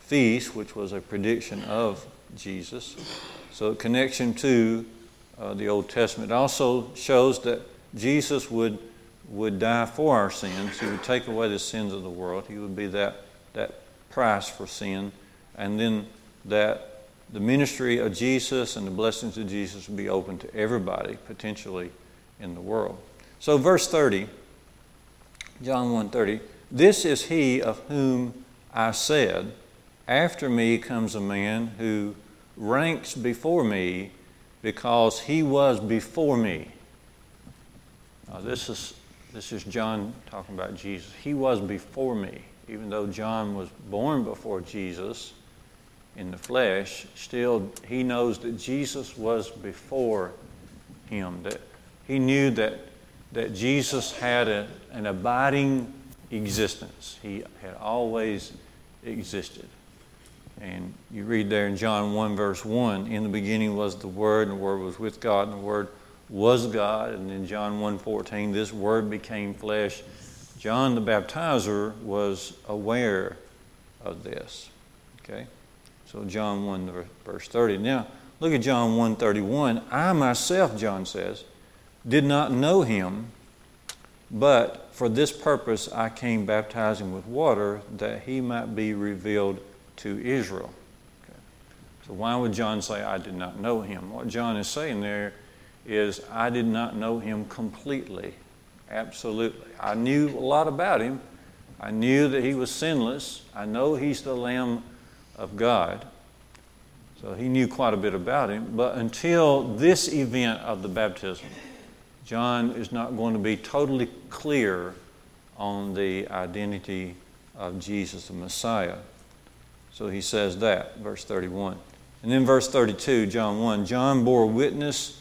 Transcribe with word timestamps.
feast, 0.00 0.54
which 0.54 0.76
was 0.76 0.92
a 0.92 1.00
prediction 1.00 1.62
of 1.64 2.04
Jesus. 2.36 2.96
So 3.52 3.70
it 3.72 3.78
connects 3.78 4.18
him 4.18 4.34
to 4.34 4.84
uh, 5.38 5.54
the 5.54 5.68
Old 5.68 5.88
Testament. 5.88 6.30
It 6.30 6.34
also 6.34 6.94
shows 6.94 7.40
that 7.42 7.62
Jesus 7.94 8.50
would, 8.50 8.78
would 9.34 9.58
die 9.58 9.86
for 9.86 10.16
our 10.16 10.30
sins. 10.30 10.78
He 10.78 10.86
would 10.86 11.02
take 11.02 11.26
away 11.26 11.48
the 11.48 11.58
sins 11.58 11.92
of 11.92 12.02
the 12.02 12.10
world. 12.10 12.44
He 12.48 12.56
would 12.56 12.76
be 12.76 12.86
that, 12.88 13.16
that 13.52 13.80
price 14.10 14.48
for 14.48 14.66
sin. 14.66 15.10
And 15.56 15.78
then 15.78 16.06
that 16.44 17.02
the 17.32 17.40
ministry 17.40 17.98
of 17.98 18.14
Jesus 18.14 18.76
and 18.76 18.86
the 18.86 18.92
blessings 18.92 19.36
of 19.36 19.48
Jesus 19.48 19.88
would 19.88 19.96
be 19.96 20.08
open 20.08 20.38
to 20.38 20.54
everybody, 20.54 21.18
potentially, 21.26 21.90
in 22.38 22.54
the 22.54 22.60
world. 22.60 22.96
So 23.40 23.58
verse 23.58 23.88
30, 23.88 24.28
John 25.62 25.88
1.30, 25.88 26.40
This 26.70 27.04
is 27.04 27.26
he 27.26 27.60
of 27.60 27.80
whom 27.88 28.44
I 28.72 28.92
said, 28.92 29.52
After 30.06 30.48
me 30.48 30.78
comes 30.78 31.16
a 31.16 31.20
man 31.20 31.72
who 31.78 32.14
ranks 32.56 33.14
before 33.14 33.64
me 33.64 34.12
because 34.62 35.20
he 35.20 35.42
was 35.42 35.80
before 35.80 36.36
me. 36.36 36.68
Now, 38.28 38.40
this 38.40 38.68
is, 38.68 38.94
this 39.34 39.50
is 39.50 39.64
John 39.64 40.14
talking 40.30 40.54
about 40.54 40.76
Jesus. 40.76 41.12
He 41.22 41.34
was 41.34 41.60
before 41.60 42.14
me. 42.14 42.40
Even 42.68 42.88
though 42.88 43.06
John 43.08 43.56
was 43.56 43.68
born 43.90 44.22
before 44.22 44.60
Jesus 44.60 45.34
in 46.16 46.30
the 46.30 46.38
flesh, 46.38 47.06
still 47.16 47.68
he 47.86 48.04
knows 48.04 48.38
that 48.38 48.56
Jesus 48.56 49.18
was 49.18 49.50
before 49.50 50.30
him. 51.10 51.42
That 51.42 51.60
he 52.06 52.20
knew 52.20 52.50
that, 52.52 52.78
that 53.32 53.54
Jesus 53.54 54.16
had 54.16 54.48
a, 54.48 54.68
an 54.92 55.06
abiding 55.06 55.92
existence. 56.30 57.18
He 57.20 57.42
had 57.60 57.74
always 57.74 58.52
existed. 59.04 59.68
And 60.60 60.94
you 61.10 61.24
read 61.24 61.50
there 61.50 61.66
in 61.66 61.76
John 61.76 62.14
1, 62.14 62.36
verse 62.36 62.64
1, 62.64 63.08
in 63.08 63.24
the 63.24 63.28
beginning 63.28 63.76
was 63.76 63.96
the 63.96 64.08
Word, 64.08 64.48
and 64.48 64.56
the 64.56 64.62
Word 64.62 64.78
was 64.78 65.00
with 65.00 65.18
God, 65.18 65.48
and 65.48 65.54
the 65.54 65.64
Word 65.64 65.88
was 66.28 66.66
God. 66.66 67.12
And 67.12 67.30
in 67.30 67.46
John 67.46 67.80
1:14, 67.80 68.52
this 68.52 68.72
Word 68.72 69.10
became 69.10 69.54
flesh. 69.54 70.02
John 70.58 70.94
the 70.94 71.00
baptizer 71.00 71.96
was 72.00 72.54
aware 72.68 73.36
of 74.02 74.24
this. 74.24 74.70
Okay? 75.22 75.46
So 76.06 76.24
John 76.24 76.64
1, 76.64 77.04
verse 77.24 77.48
30. 77.48 77.78
Now, 77.78 78.06
look 78.40 78.52
at 78.52 78.62
John 78.62 78.96
1:31. 78.96 79.82
I 79.90 80.12
myself, 80.12 80.76
John 80.78 81.06
says, 81.06 81.44
did 82.06 82.24
not 82.24 82.52
know 82.52 82.82
him, 82.82 83.32
But 84.30 84.88
for 84.92 85.08
this 85.08 85.30
purpose 85.30 85.90
I 85.92 86.08
came 86.08 86.44
baptizing 86.44 87.12
with 87.14 87.26
water, 87.26 87.82
that 87.96 88.22
he 88.22 88.40
might 88.40 88.74
be 88.74 88.92
revealed 88.92 89.60
to 89.96 90.18
Israel. 90.24 90.72
Okay. 91.22 91.38
So, 92.06 92.14
why 92.14 92.34
would 92.36 92.52
John 92.52 92.82
say, 92.82 93.02
I 93.02 93.18
did 93.18 93.34
not 93.34 93.60
know 93.60 93.82
him? 93.82 94.12
What 94.12 94.28
John 94.28 94.56
is 94.56 94.66
saying 94.66 95.00
there 95.02 95.34
is, 95.86 96.20
I 96.30 96.50
did 96.50 96.66
not 96.66 96.96
know 96.96 97.18
him 97.18 97.44
completely. 97.46 98.34
Absolutely. 98.90 99.66
I 99.80 99.94
knew 99.94 100.28
a 100.30 100.40
lot 100.40 100.68
about 100.68 101.00
him. 101.00 101.20
I 101.80 101.90
knew 101.90 102.28
that 102.28 102.42
he 102.42 102.54
was 102.54 102.70
sinless. 102.70 103.42
I 103.54 103.66
know 103.66 103.94
he's 103.94 104.22
the 104.22 104.34
Lamb 104.34 104.82
of 105.36 105.56
God. 105.56 106.06
So 107.20 107.34
he 107.34 107.48
knew 107.48 107.66
quite 107.68 107.94
a 107.94 107.96
bit 107.96 108.14
about 108.14 108.50
him. 108.50 108.76
But 108.76 108.96
until 108.96 109.62
this 109.74 110.12
event 110.12 110.60
of 110.60 110.82
the 110.82 110.88
baptism, 110.88 111.48
John 112.24 112.70
is 112.72 112.92
not 112.92 113.16
going 113.16 113.34
to 113.34 113.38
be 113.38 113.56
totally 113.56 114.10
clear 114.30 114.94
on 115.56 115.94
the 115.94 116.28
identity 116.28 117.16
of 117.56 117.78
Jesus, 117.78 118.28
the 118.28 118.32
Messiah. 118.32 118.96
So 119.92 120.08
he 120.08 120.20
says 120.20 120.58
that, 120.58 120.98
verse 120.98 121.24
31. 121.24 121.78
And 122.22 122.32
then 122.32 122.44
verse 122.44 122.68
32, 122.68 123.26
John 123.26 123.60
1 123.60 123.86
John 123.86 124.24
bore 124.24 124.46
witness, 124.46 125.20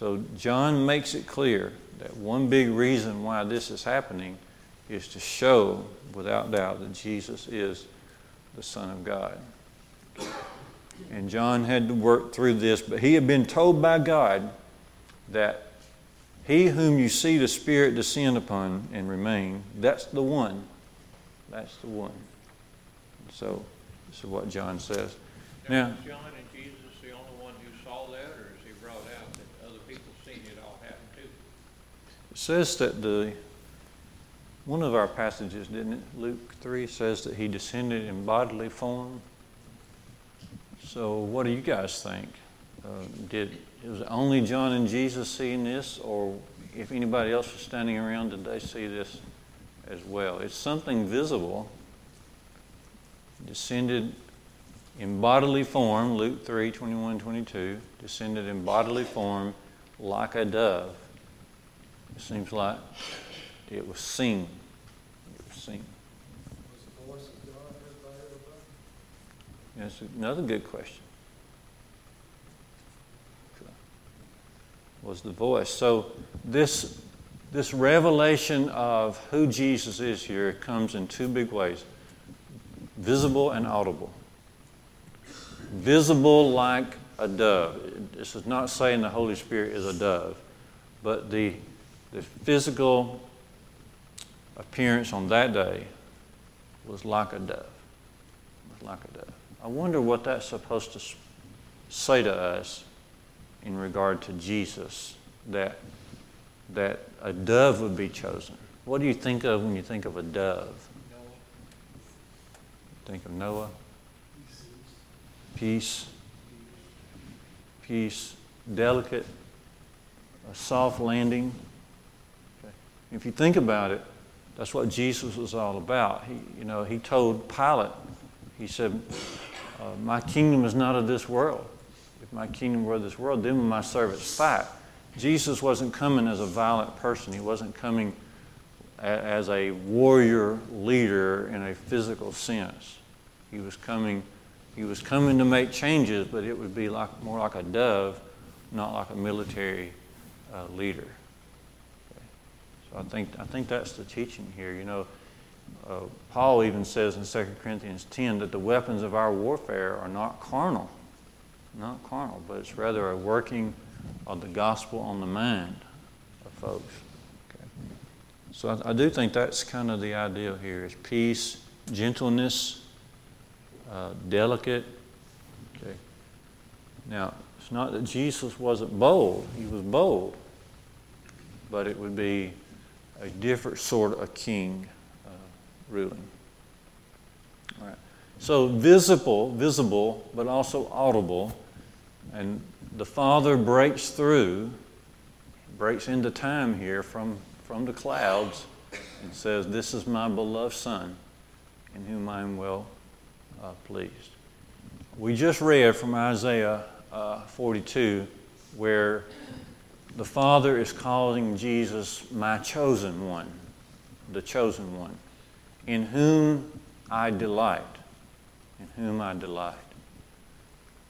So 0.00 0.24
John 0.34 0.86
makes 0.86 1.14
it 1.14 1.26
clear 1.26 1.72
that 1.98 2.16
one 2.16 2.48
big 2.48 2.70
reason 2.70 3.22
why 3.22 3.44
this 3.44 3.70
is 3.70 3.84
happening 3.84 4.38
is 4.88 5.06
to 5.08 5.20
show 5.20 5.84
without 6.14 6.50
doubt 6.50 6.80
that 6.80 6.94
Jesus 6.94 7.46
is 7.48 7.86
the 8.56 8.62
Son 8.62 8.90
of 8.90 9.04
God. 9.04 9.38
And 11.10 11.28
John 11.28 11.64
had 11.64 11.88
to 11.88 11.94
work 11.94 12.32
through 12.32 12.54
this, 12.54 12.80
but 12.80 13.00
he 13.00 13.12
had 13.12 13.26
been 13.26 13.44
told 13.44 13.82
by 13.82 13.98
God 13.98 14.50
that 15.28 15.66
he 16.46 16.68
whom 16.68 16.98
you 16.98 17.08
see 17.08 17.36
the 17.36 17.46
Spirit 17.46 17.94
descend 17.94 18.36
upon 18.36 18.88
and 18.94 19.08
remain, 19.08 19.62
that's 19.76 20.06
the 20.06 20.22
one. 20.22 20.64
That's 21.50 21.76
the 21.76 21.88
one. 21.88 22.12
So, 23.32 23.62
this 24.08 24.20
is 24.20 24.24
what 24.24 24.48
John 24.48 24.78
says. 24.78 25.14
Now, 25.68 25.88
Now, 25.88 25.96
John 26.06 26.20
and 26.36 26.46
Jesus 26.52 26.74
the 27.02 27.12
only 27.12 27.32
one 27.42 27.54
who 27.62 27.70
saw 27.84 28.06
that, 28.08 28.26
or 28.26 28.52
is 28.56 28.66
he 28.66 28.72
brought 28.82 28.96
out 28.96 29.32
that 29.34 29.68
other 29.68 29.78
people 29.86 30.12
seen 30.24 30.42
it 30.46 30.58
all 30.62 30.78
happen 30.82 31.06
too? 31.14 31.28
it 32.29 32.29
says 32.40 32.74
that 32.76 33.02
the 33.02 33.30
one 34.64 34.82
of 34.82 34.94
our 34.94 35.06
passages, 35.06 35.68
didn't 35.68 35.92
it? 35.92 36.00
Luke 36.16 36.54
3 36.62 36.86
says 36.86 37.22
that 37.24 37.34
he 37.34 37.48
descended 37.48 38.06
in 38.06 38.24
bodily 38.24 38.70
form. 38.70 39.20
So, 40.82 41.18
what 41.18 41.44
do 41.44 41.50
you 41.50 41.60
guys 41.60 42.02
think? 42.02 42.28
Uh, 42.82 43.04
did 43.28 43.58
it 43.84 43.90
was 43.90 44.00
only 44.02 44.40
John 44.40 44.72
and 44.72 44.88
Jesus 44.88 45.28
seeing 45.28 45.64
this, 45.64 45.98
or 45.98 46.38
if 46.74 46.92
anybody 46.92 47.30
else 47.30 47.52
was 47.52 47.60
standing 47.60 47.98
around, 47.98 48.30
did 48.30 48.42
they 48.46 48.58
see 48.58 48.86
this 48.86 49.20
as 49.86 50.02
well? 50.06 50.38
It's 50.38 50.54
something 50.54 51.06
visible. 51.06 51.70
Descended 53.46 54.14
in 54.98 55.20
bodily 55.20 55.62
form, 55.62 56.14
Luke 56.14 56.46
3 56.46 56.70
21 56.70 57.18
22, 57.18 57.78
descended 57.98 58.46
in 58.46 58.64
bodily 58.64 59.04
form 59.04 59.52
like 59.98 60.36
a 60.36 60.46
dove. 60.46 60.96
It 62.16 62.22
seems 62.22 62.52
like 62.52 62.78
it 63.70 63.86
was 63.86 63.98
seen. 63.98 64.48
It 65.38 65.44
was 65.48 65.62
seen. 65.62 65.84
That's 69.76 70.02
another 70.16 70.42
good 70.42 70.64
question. 70.68 71.02
Was 75.02 75.22
the 75.22 75.30
voice. 75.30 75.70
So 75.70 76.12
this 76.44 77.00
this 77.52 77.72
revelation 77.74 78.68
of 78.68 79.16
who 79.30 79.46
Jesus 79.46 79.98
is 79.98 80.22
here 80.22 80.52
comes 80.52 80.94
in 80.94 81.08
two 81.08 81.26
big 81.26 81.50
ways. 81.50 81.84
Visible 82.98 83.50
and 83.50 83.66
audible. 83.66 84.12
Visible 85.72 86.50
like 86.50 86.96
a 87.18 87.26
dove. 87.26 88.12
This 88.12 88.36
is 88.36 88.46
not 88.46 88.70
saying 88.70 89.00
the 89.00 89.08
Holy 89.08 89.34
Spirit 89.34 89.72
is 89.72 89.86
a 89.86 89.98
dove, 89.98 90.36
but 91.02 91.30
the 91.30 91.54
the 92.12 92.22
physical 92.22 93.20
appearance 94.56 95.12
on 95.12 95.28
that 95.28 95.52
day 95.52 95.86
was 96.86 97.04
like 97.04 97.32
a 97.32 97.38
dove. 97.38 97.66
Like 98.82 98.98
a 99.04 99.18
dove. 99.18 99.32
I 99.62 99.68
wonder 99.68 100.00
what 100.00 100.24
that's 100.24 100.46
supposed 100.46 100.92
to 100.92 101.00
say 101.88 102.22
to 102.22 102.34
us 102.34 102.84
in 103.62 103.76
regard 103.76 104.22
to 104.22 104.32
Jesus 104.34 105.16
that 105.48 105.78
that 106.74 107.00
a 107.22 107.32
dove 107.32 107.80
would 107.80 107.96
be 107.96 108.08
chosen. 108.08 108.56
What 108.84 109.00
do 109.00 109.06
you 109.06 109.14
think 109.14 109.44
of 109.44 109.62
when 109.62 109.76
you 109.76 109.82
think 109.82 110.04
of 110.04 110.16
a 110.16 110.22
dove? 110.22 110.88
Think 113.04 113.24
of 113.24 113.32
Noah. 113.32 113.68
Peace. 115.56 116.06
Peace. 117.82 118.36
Delicate. 118.72 119.26
A 120.50 120.54
soft 120.54 121.00
landing. 121.00 121.52
If 123.12 123.26
you 123.26 123.32
think 123.32 123.56
about 123.56 123.90
it, 123.90 124.02
that's 124.56 124.74
what 124.74 124.88
Jesus 124.88 125.36
was 125.36 125.54
all 125.54 125.78
about. 125.78 126.24
He, 126.24 126.34
you 126.58 126.64
know, 126.64 126.84
he 126.84 126.98
told 126.98 127.48
Pilate, 127.48 127.92
he 128.58 128.66
said, 128.66 129.00
uh, 129.80 129.96
My 130.02 130.20
kingdom 130.20 130.64
is 130.64 130.74
not 130.74 130.94
of 130.94 131.06
this 131.06 131.28
world. 131.28 131.66
If 132.22 132.32
my 132.32 132.46
kingdom 132.46 132.84
were 132.84 132.94
of 132.94 133.02
this 133.02 133.18
world, 133.18 133.42
then 133.42 133.56
would 133.56 133.64
my 133.64 133.80
servants 133.80 134.36
fight. 134.36 134.66
Jesus 135.16 135.62
wasn't 135.62 135.92
coming 135.92 136.28
as 136.28 136.40
a 136.40 136.46
violent 136.46 136.94
person. 136.96 137.32
He 137.32 137.40
wasn't 137.40 137.74
coming 137.74 138.14
a- 138.98 139.02
as 139.02 139.48
a 139.48 139.70
warrior 139.72 140.58
leader 140.70 141.48
in 141.48 141.62
a 141.62 141.74
physical 141.74 142.32
sense. 142.32 142.98
He 143.50 143.58
was 143.58 143.76
coming, 143.76 144.22
he 144.76 144.84
was 144.84 145.00
coming 145.02 145.38
to 145.38 145.44
make 145.44 145.72
changes, 145.72 146.28
but 146.28 146.44
it 146.44 146.56
would 146.56 146.74
be 146.74 146.88
like, 146.88 147.22
more 147.22 147.38
like 147.40 147.56
a 147.56 147.62
dove, 147.62 148.20
not 148.70 148.92
like 148.92 149.10
a 149.10 149.16
military 149.16 149.92
uh, 150.54 150.66
leader. 150.76 151.08
So 152.90 152.98
I 152.98 153.02
think, 153.04 153.28
I 153.38 153.44
think 153.44 153.68
that's 153.68 153.92
the 153.92 154.04
teaching 154.04 154.52
here. 154.56 154.72
You 154.72 154.84
know, 154.84 155.06
uh, 155.88 156.00
Paul 156.32 156.64
even 156.64 156.84
says 156.84 157.16
in 157.16 157.24
2 157.24 157.52
Corinthians 157.62 158.04
10 158.10 158.40
that 158.40 158.52
the 158.52 158.58
weapons 158.58 159.02
of 159.02 159.14
our 159.14 159.32
warfare 159.32 159.96
are 159.96 160.08
not 160.08 160.40
carnal, 160.40 160.90
not 161.78 162.02
carnal, 162.08 162.42
but 162.48 162.58
it's 162.58 162.76
rather 162.76 163.10
a 163.10 163.16
working 163.16 163.74
of 164.26 164.40
the 164.40 164.48
gospel 164.48 164.98
on 165.00 165.20
the 165.20 165.26
mind 165.26 165.76
of 166.44 166.52
folks. 166.52 166.94
Okay. 167.50 167.64
So 168.52 168.68
I, 168.84 168.90
I 168.90 168.92
do 168.92 169.10
think 169.10 169.32
that's 169.32 169.64
kind 169.64 169.90
of 169.90 170.00
the 170.00 170.14
ideal 170.14 170.56
here 170.56 170.84
is 170.84 170.94
peace, 170.94 171.58
gentleness, 171.92 172.84
uh, 173.90 174.12
delicate. 174.28 174.84
Okay. 175.76 175.94
Now, 177.08 177.34
it's 177.58 177.72
not 177.72 177.92
that 177.92 178.04
Jesus 178.04 178.58
wasn't 178.58 178.98
bold. 178.98 179.46
He 179.56 179.66
was 179.66 179.82
bold. 179.82 180.36
But 181.70 181.86
it 181.86 181.96
would 181.98 182.16
be 182.16 182.52
a 183.20 183.28
different 183.28 183.78
sort 183.78 184.18
of 184.18 184.32
king 184.34 184.88
uh, 185.26 185.30
ruling. 185.88 186.22
All 187.80 187.88
right. 187.88 187.98
So 188.38 188.68
visible, 188.68 189.52
visible, 189.52 190.28
but 190.34 190.46
also 190.46 190.88
audible. 190.88 191.56
And 192.32 192.60
the 192.96 193.04
Father 193.04 193.56
breaks 193.56 194.10
through, 194.10 194.70
breaks 195.78 196.08
into 196.08 196.30
time 196.30 196.78
here 196.78 197.02
from, 197.02 197.38
from 197.64 197.84
the 197.84 197.92
clouds 197.92 198.64
and 199.22 199.32
says, 199.34 199.66
This 199.66 199.94
is 199.94 200.06
my 200.06 200.28
beloved 200.28 200.74
Son, 200.74 201.16
in 201.94 202.04
whom 202.06 202.28
I 202.28 202.40
am 202.40 202.56
well 202.56 202.86
uh, 203.62 203.72
pleased. 203.84 204.12
We 205.18 205.34
just 205.36 205.60
read 205.60 205.94
from 205.96 206.14
Isaiah 206.14 206.84
uh, 207.12 207.42
42 207.42 208.26
where 208.76 209.24
the 210.16 210.24
Father 210.24 210.78
is 210.78 210.92
calling 210.92 211.56
Jesus 211.56 212.30
my 212.30 212.58
chosen 212.58 213.28
one, 213.28 213.50
the 214.32 214.42
chosen 214.42 214.98
one, 214.98 215.16
in 215.86 216.04
whom 216.04 216.80
I 217.10 217.30
delight, 217.30 217.82
in 218.78 218.88
whom 219.02 219.20
I 219.20 219.34
delight. 219.34 219.76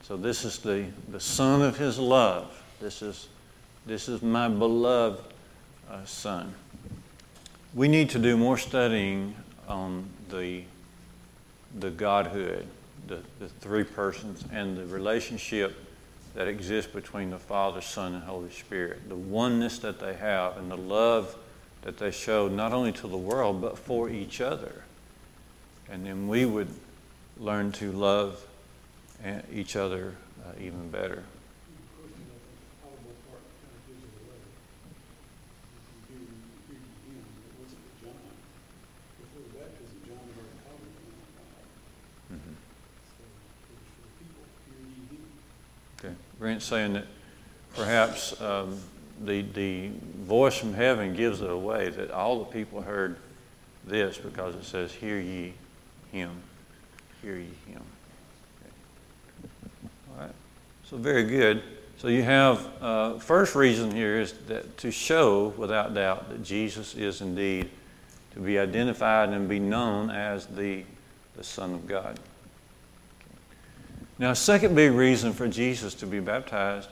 So 0.02 0.16
this 0.16 0.44
is 0.44 0.58
the, 0.58 0.86
the 1.08 1.20
Son 1.20 1.62
of 1.62 1.76
His 1.76 1.98
love. 1.98 2.62
This 2.80 3.02
is, 3.02 3.28
this 3.86 4.08
is 4.08 4.22
my 4.22 4.48
beloved 4.48 5.22
uh, 5.90 6.04
Son. 6.04 6.54
we 7.74 7.88
need 7.88 8.10
to 8.10 8.18
do 8.18 8.36
more 8.36 8.58
studying 8.58 9.34
on 9.68 10.08
the, 10.28 10.62
the 11.78 11.90
Godhood, 11.90 12.66
the, 13.06 13.20
the 13.38 13.48
three 13.60 13.84
persons, 13.84 14.44
and 14.52 14.76
the 14.76 14.86
relationship 14.86 15.76
that 16.34 16.46
exists 16.48 16.90
between 16.90 17.30
the 17.30 17.38
Father, 17.38 17.80
Son, 17.80 18.14
and 18.14 18.22
Holy 18.24 18.50
Spirit. 18.50 19.08
The 19.08 19.16
oneness 19.16 19.78
that 19.80 19.98
they 19.98 20.14
have 20.14 20.56
and 20.56 20.70
the 20.70 20.76
love 20.76 21.36
that 21.82 21.98
they 21.98 22.10
show 22.10 22.46
not 22.48 22.72
only 22.72 22.92
to 22.92 23.08
the 23.08 23.16
world, 23.16 23.60
but 23.60 23.78
for 23.78 24.08
each 24.08 24.40
other. 24.40 24.84
And 25.90 26.06
then 26.06 26.28
we 26.28 26.44
would 26.44 26.68
learn 27.38 27.72
to 27.72 27.90
love 27.90 28.46
uh, 29.24 29.40
each 29.52 29.74
other 29.76 30.14
uh, 30.46 30.52
even 30.60 30.90
better. 30.90 31.18
Of 31.18 31.88
course, 31.98 32.14
you 32.14 32.24
know, 32.30 32.38
the 32.38 32.86
audible 32.86 33.16
part 33.26 33.42
kind 33.58 33.74
of 33.74 33.82
gives 33.90 34.04
it 34.06 34.14
away. 34.22 34.38
You 36.14 36.20
can 36.20 36.30
do, 36.30 36.36
read 36.70 36.84
the 36.84 36.98
hymn, 37.10 37.26
it 37.26 37.54
wasn't 37.58 37.80
with 37.80 37.96
John. 38.06 38.22
Before 39.18 39.42
the 39.50 39.52
baptism, 39.58 39.98
John 40.06 40.20
had 40.20 40.36
already 40.36 40.62
called 40.62 40.78
him 40.84 40.94
Son 40.94 41.16
of 41.16 41.32
God. 41.34 41.64
Mhm. 42.38 42.54
So 42.54 43.24
it 43.24 43.34
was 43.34 43.88
for 43.90 44.04
the 44.04 44.12
people, 44.20 44.44
hear 44.68 44.84
ye 44.84 45.10
him. 45.10 45.26
Brent's 46.40 46.64
saying 46.64 46.94
that 46.94 47.04
perhaps 47.76 48.40
um, 48.40 48.80
the, 49.20 49.42
the 49.42 49.90
voice 50.22 50.56
from 50.56 50.72
heaven 50.72 51.14
gives 51.14 51.42
it 51.42 51.50
away, 51.50 51.90
that 51.90 52.10
all 52.10 52.38
the 52.38 52.46
people 52.46 52.80
heard 52.80 53.18
this 53.84 54.16
because 54.16 54.54
it 54.54 54.64
says, 54.64 54.90
Hear 54.90 55.20
ye 55.20 55.52
him. 56.10 56.30
Hear 57.20 57.36
ye 57.36 57.50
him. 57.66 57.82
Okay. 58.62 59.90
All 60.10 60.24
right. 60.24 60.34
So, 60.84 60.96
very 60.96 61.24
good. 61.24 61.62
So, 61.98 62.08
you 62.08 62.22
have, 62.22 62.66
uh, 62.80 63.18
first 63.18 63.54
reason 63.54 63.90
here 63.90 64.18
is 64.18 64.32
that 64.48 64.78
to 64.78 64.90
show 64.90 65.48
without 65.58 65.92
doubt 65.92 66.30
that 66.30 66.42
Jesus 66.42 66.94
is 66.94 67.20
indeed 67.20 67.68
to 68.32 68.40
be 68.40 68.58
identified 68.58 69.28
and 69.28 69.46
be 69.46 69.58
known 69.58 70.08
as 70.08 70.46
the, 70.46 70.84
the 71.36 71.44
Son 71.44 71.74
of 71.74 71.86
God. 71.86 72.18
Now, 74.20 74.32
a 74.32 74.36
second 74.36 74.74
big 74.74 74.92
reason 74.92 75.32
for 75.32 75.48
Jesus 75.48 75.94
to 75.94 76.06
be 76.06 76.20
baptized 76.20 76.90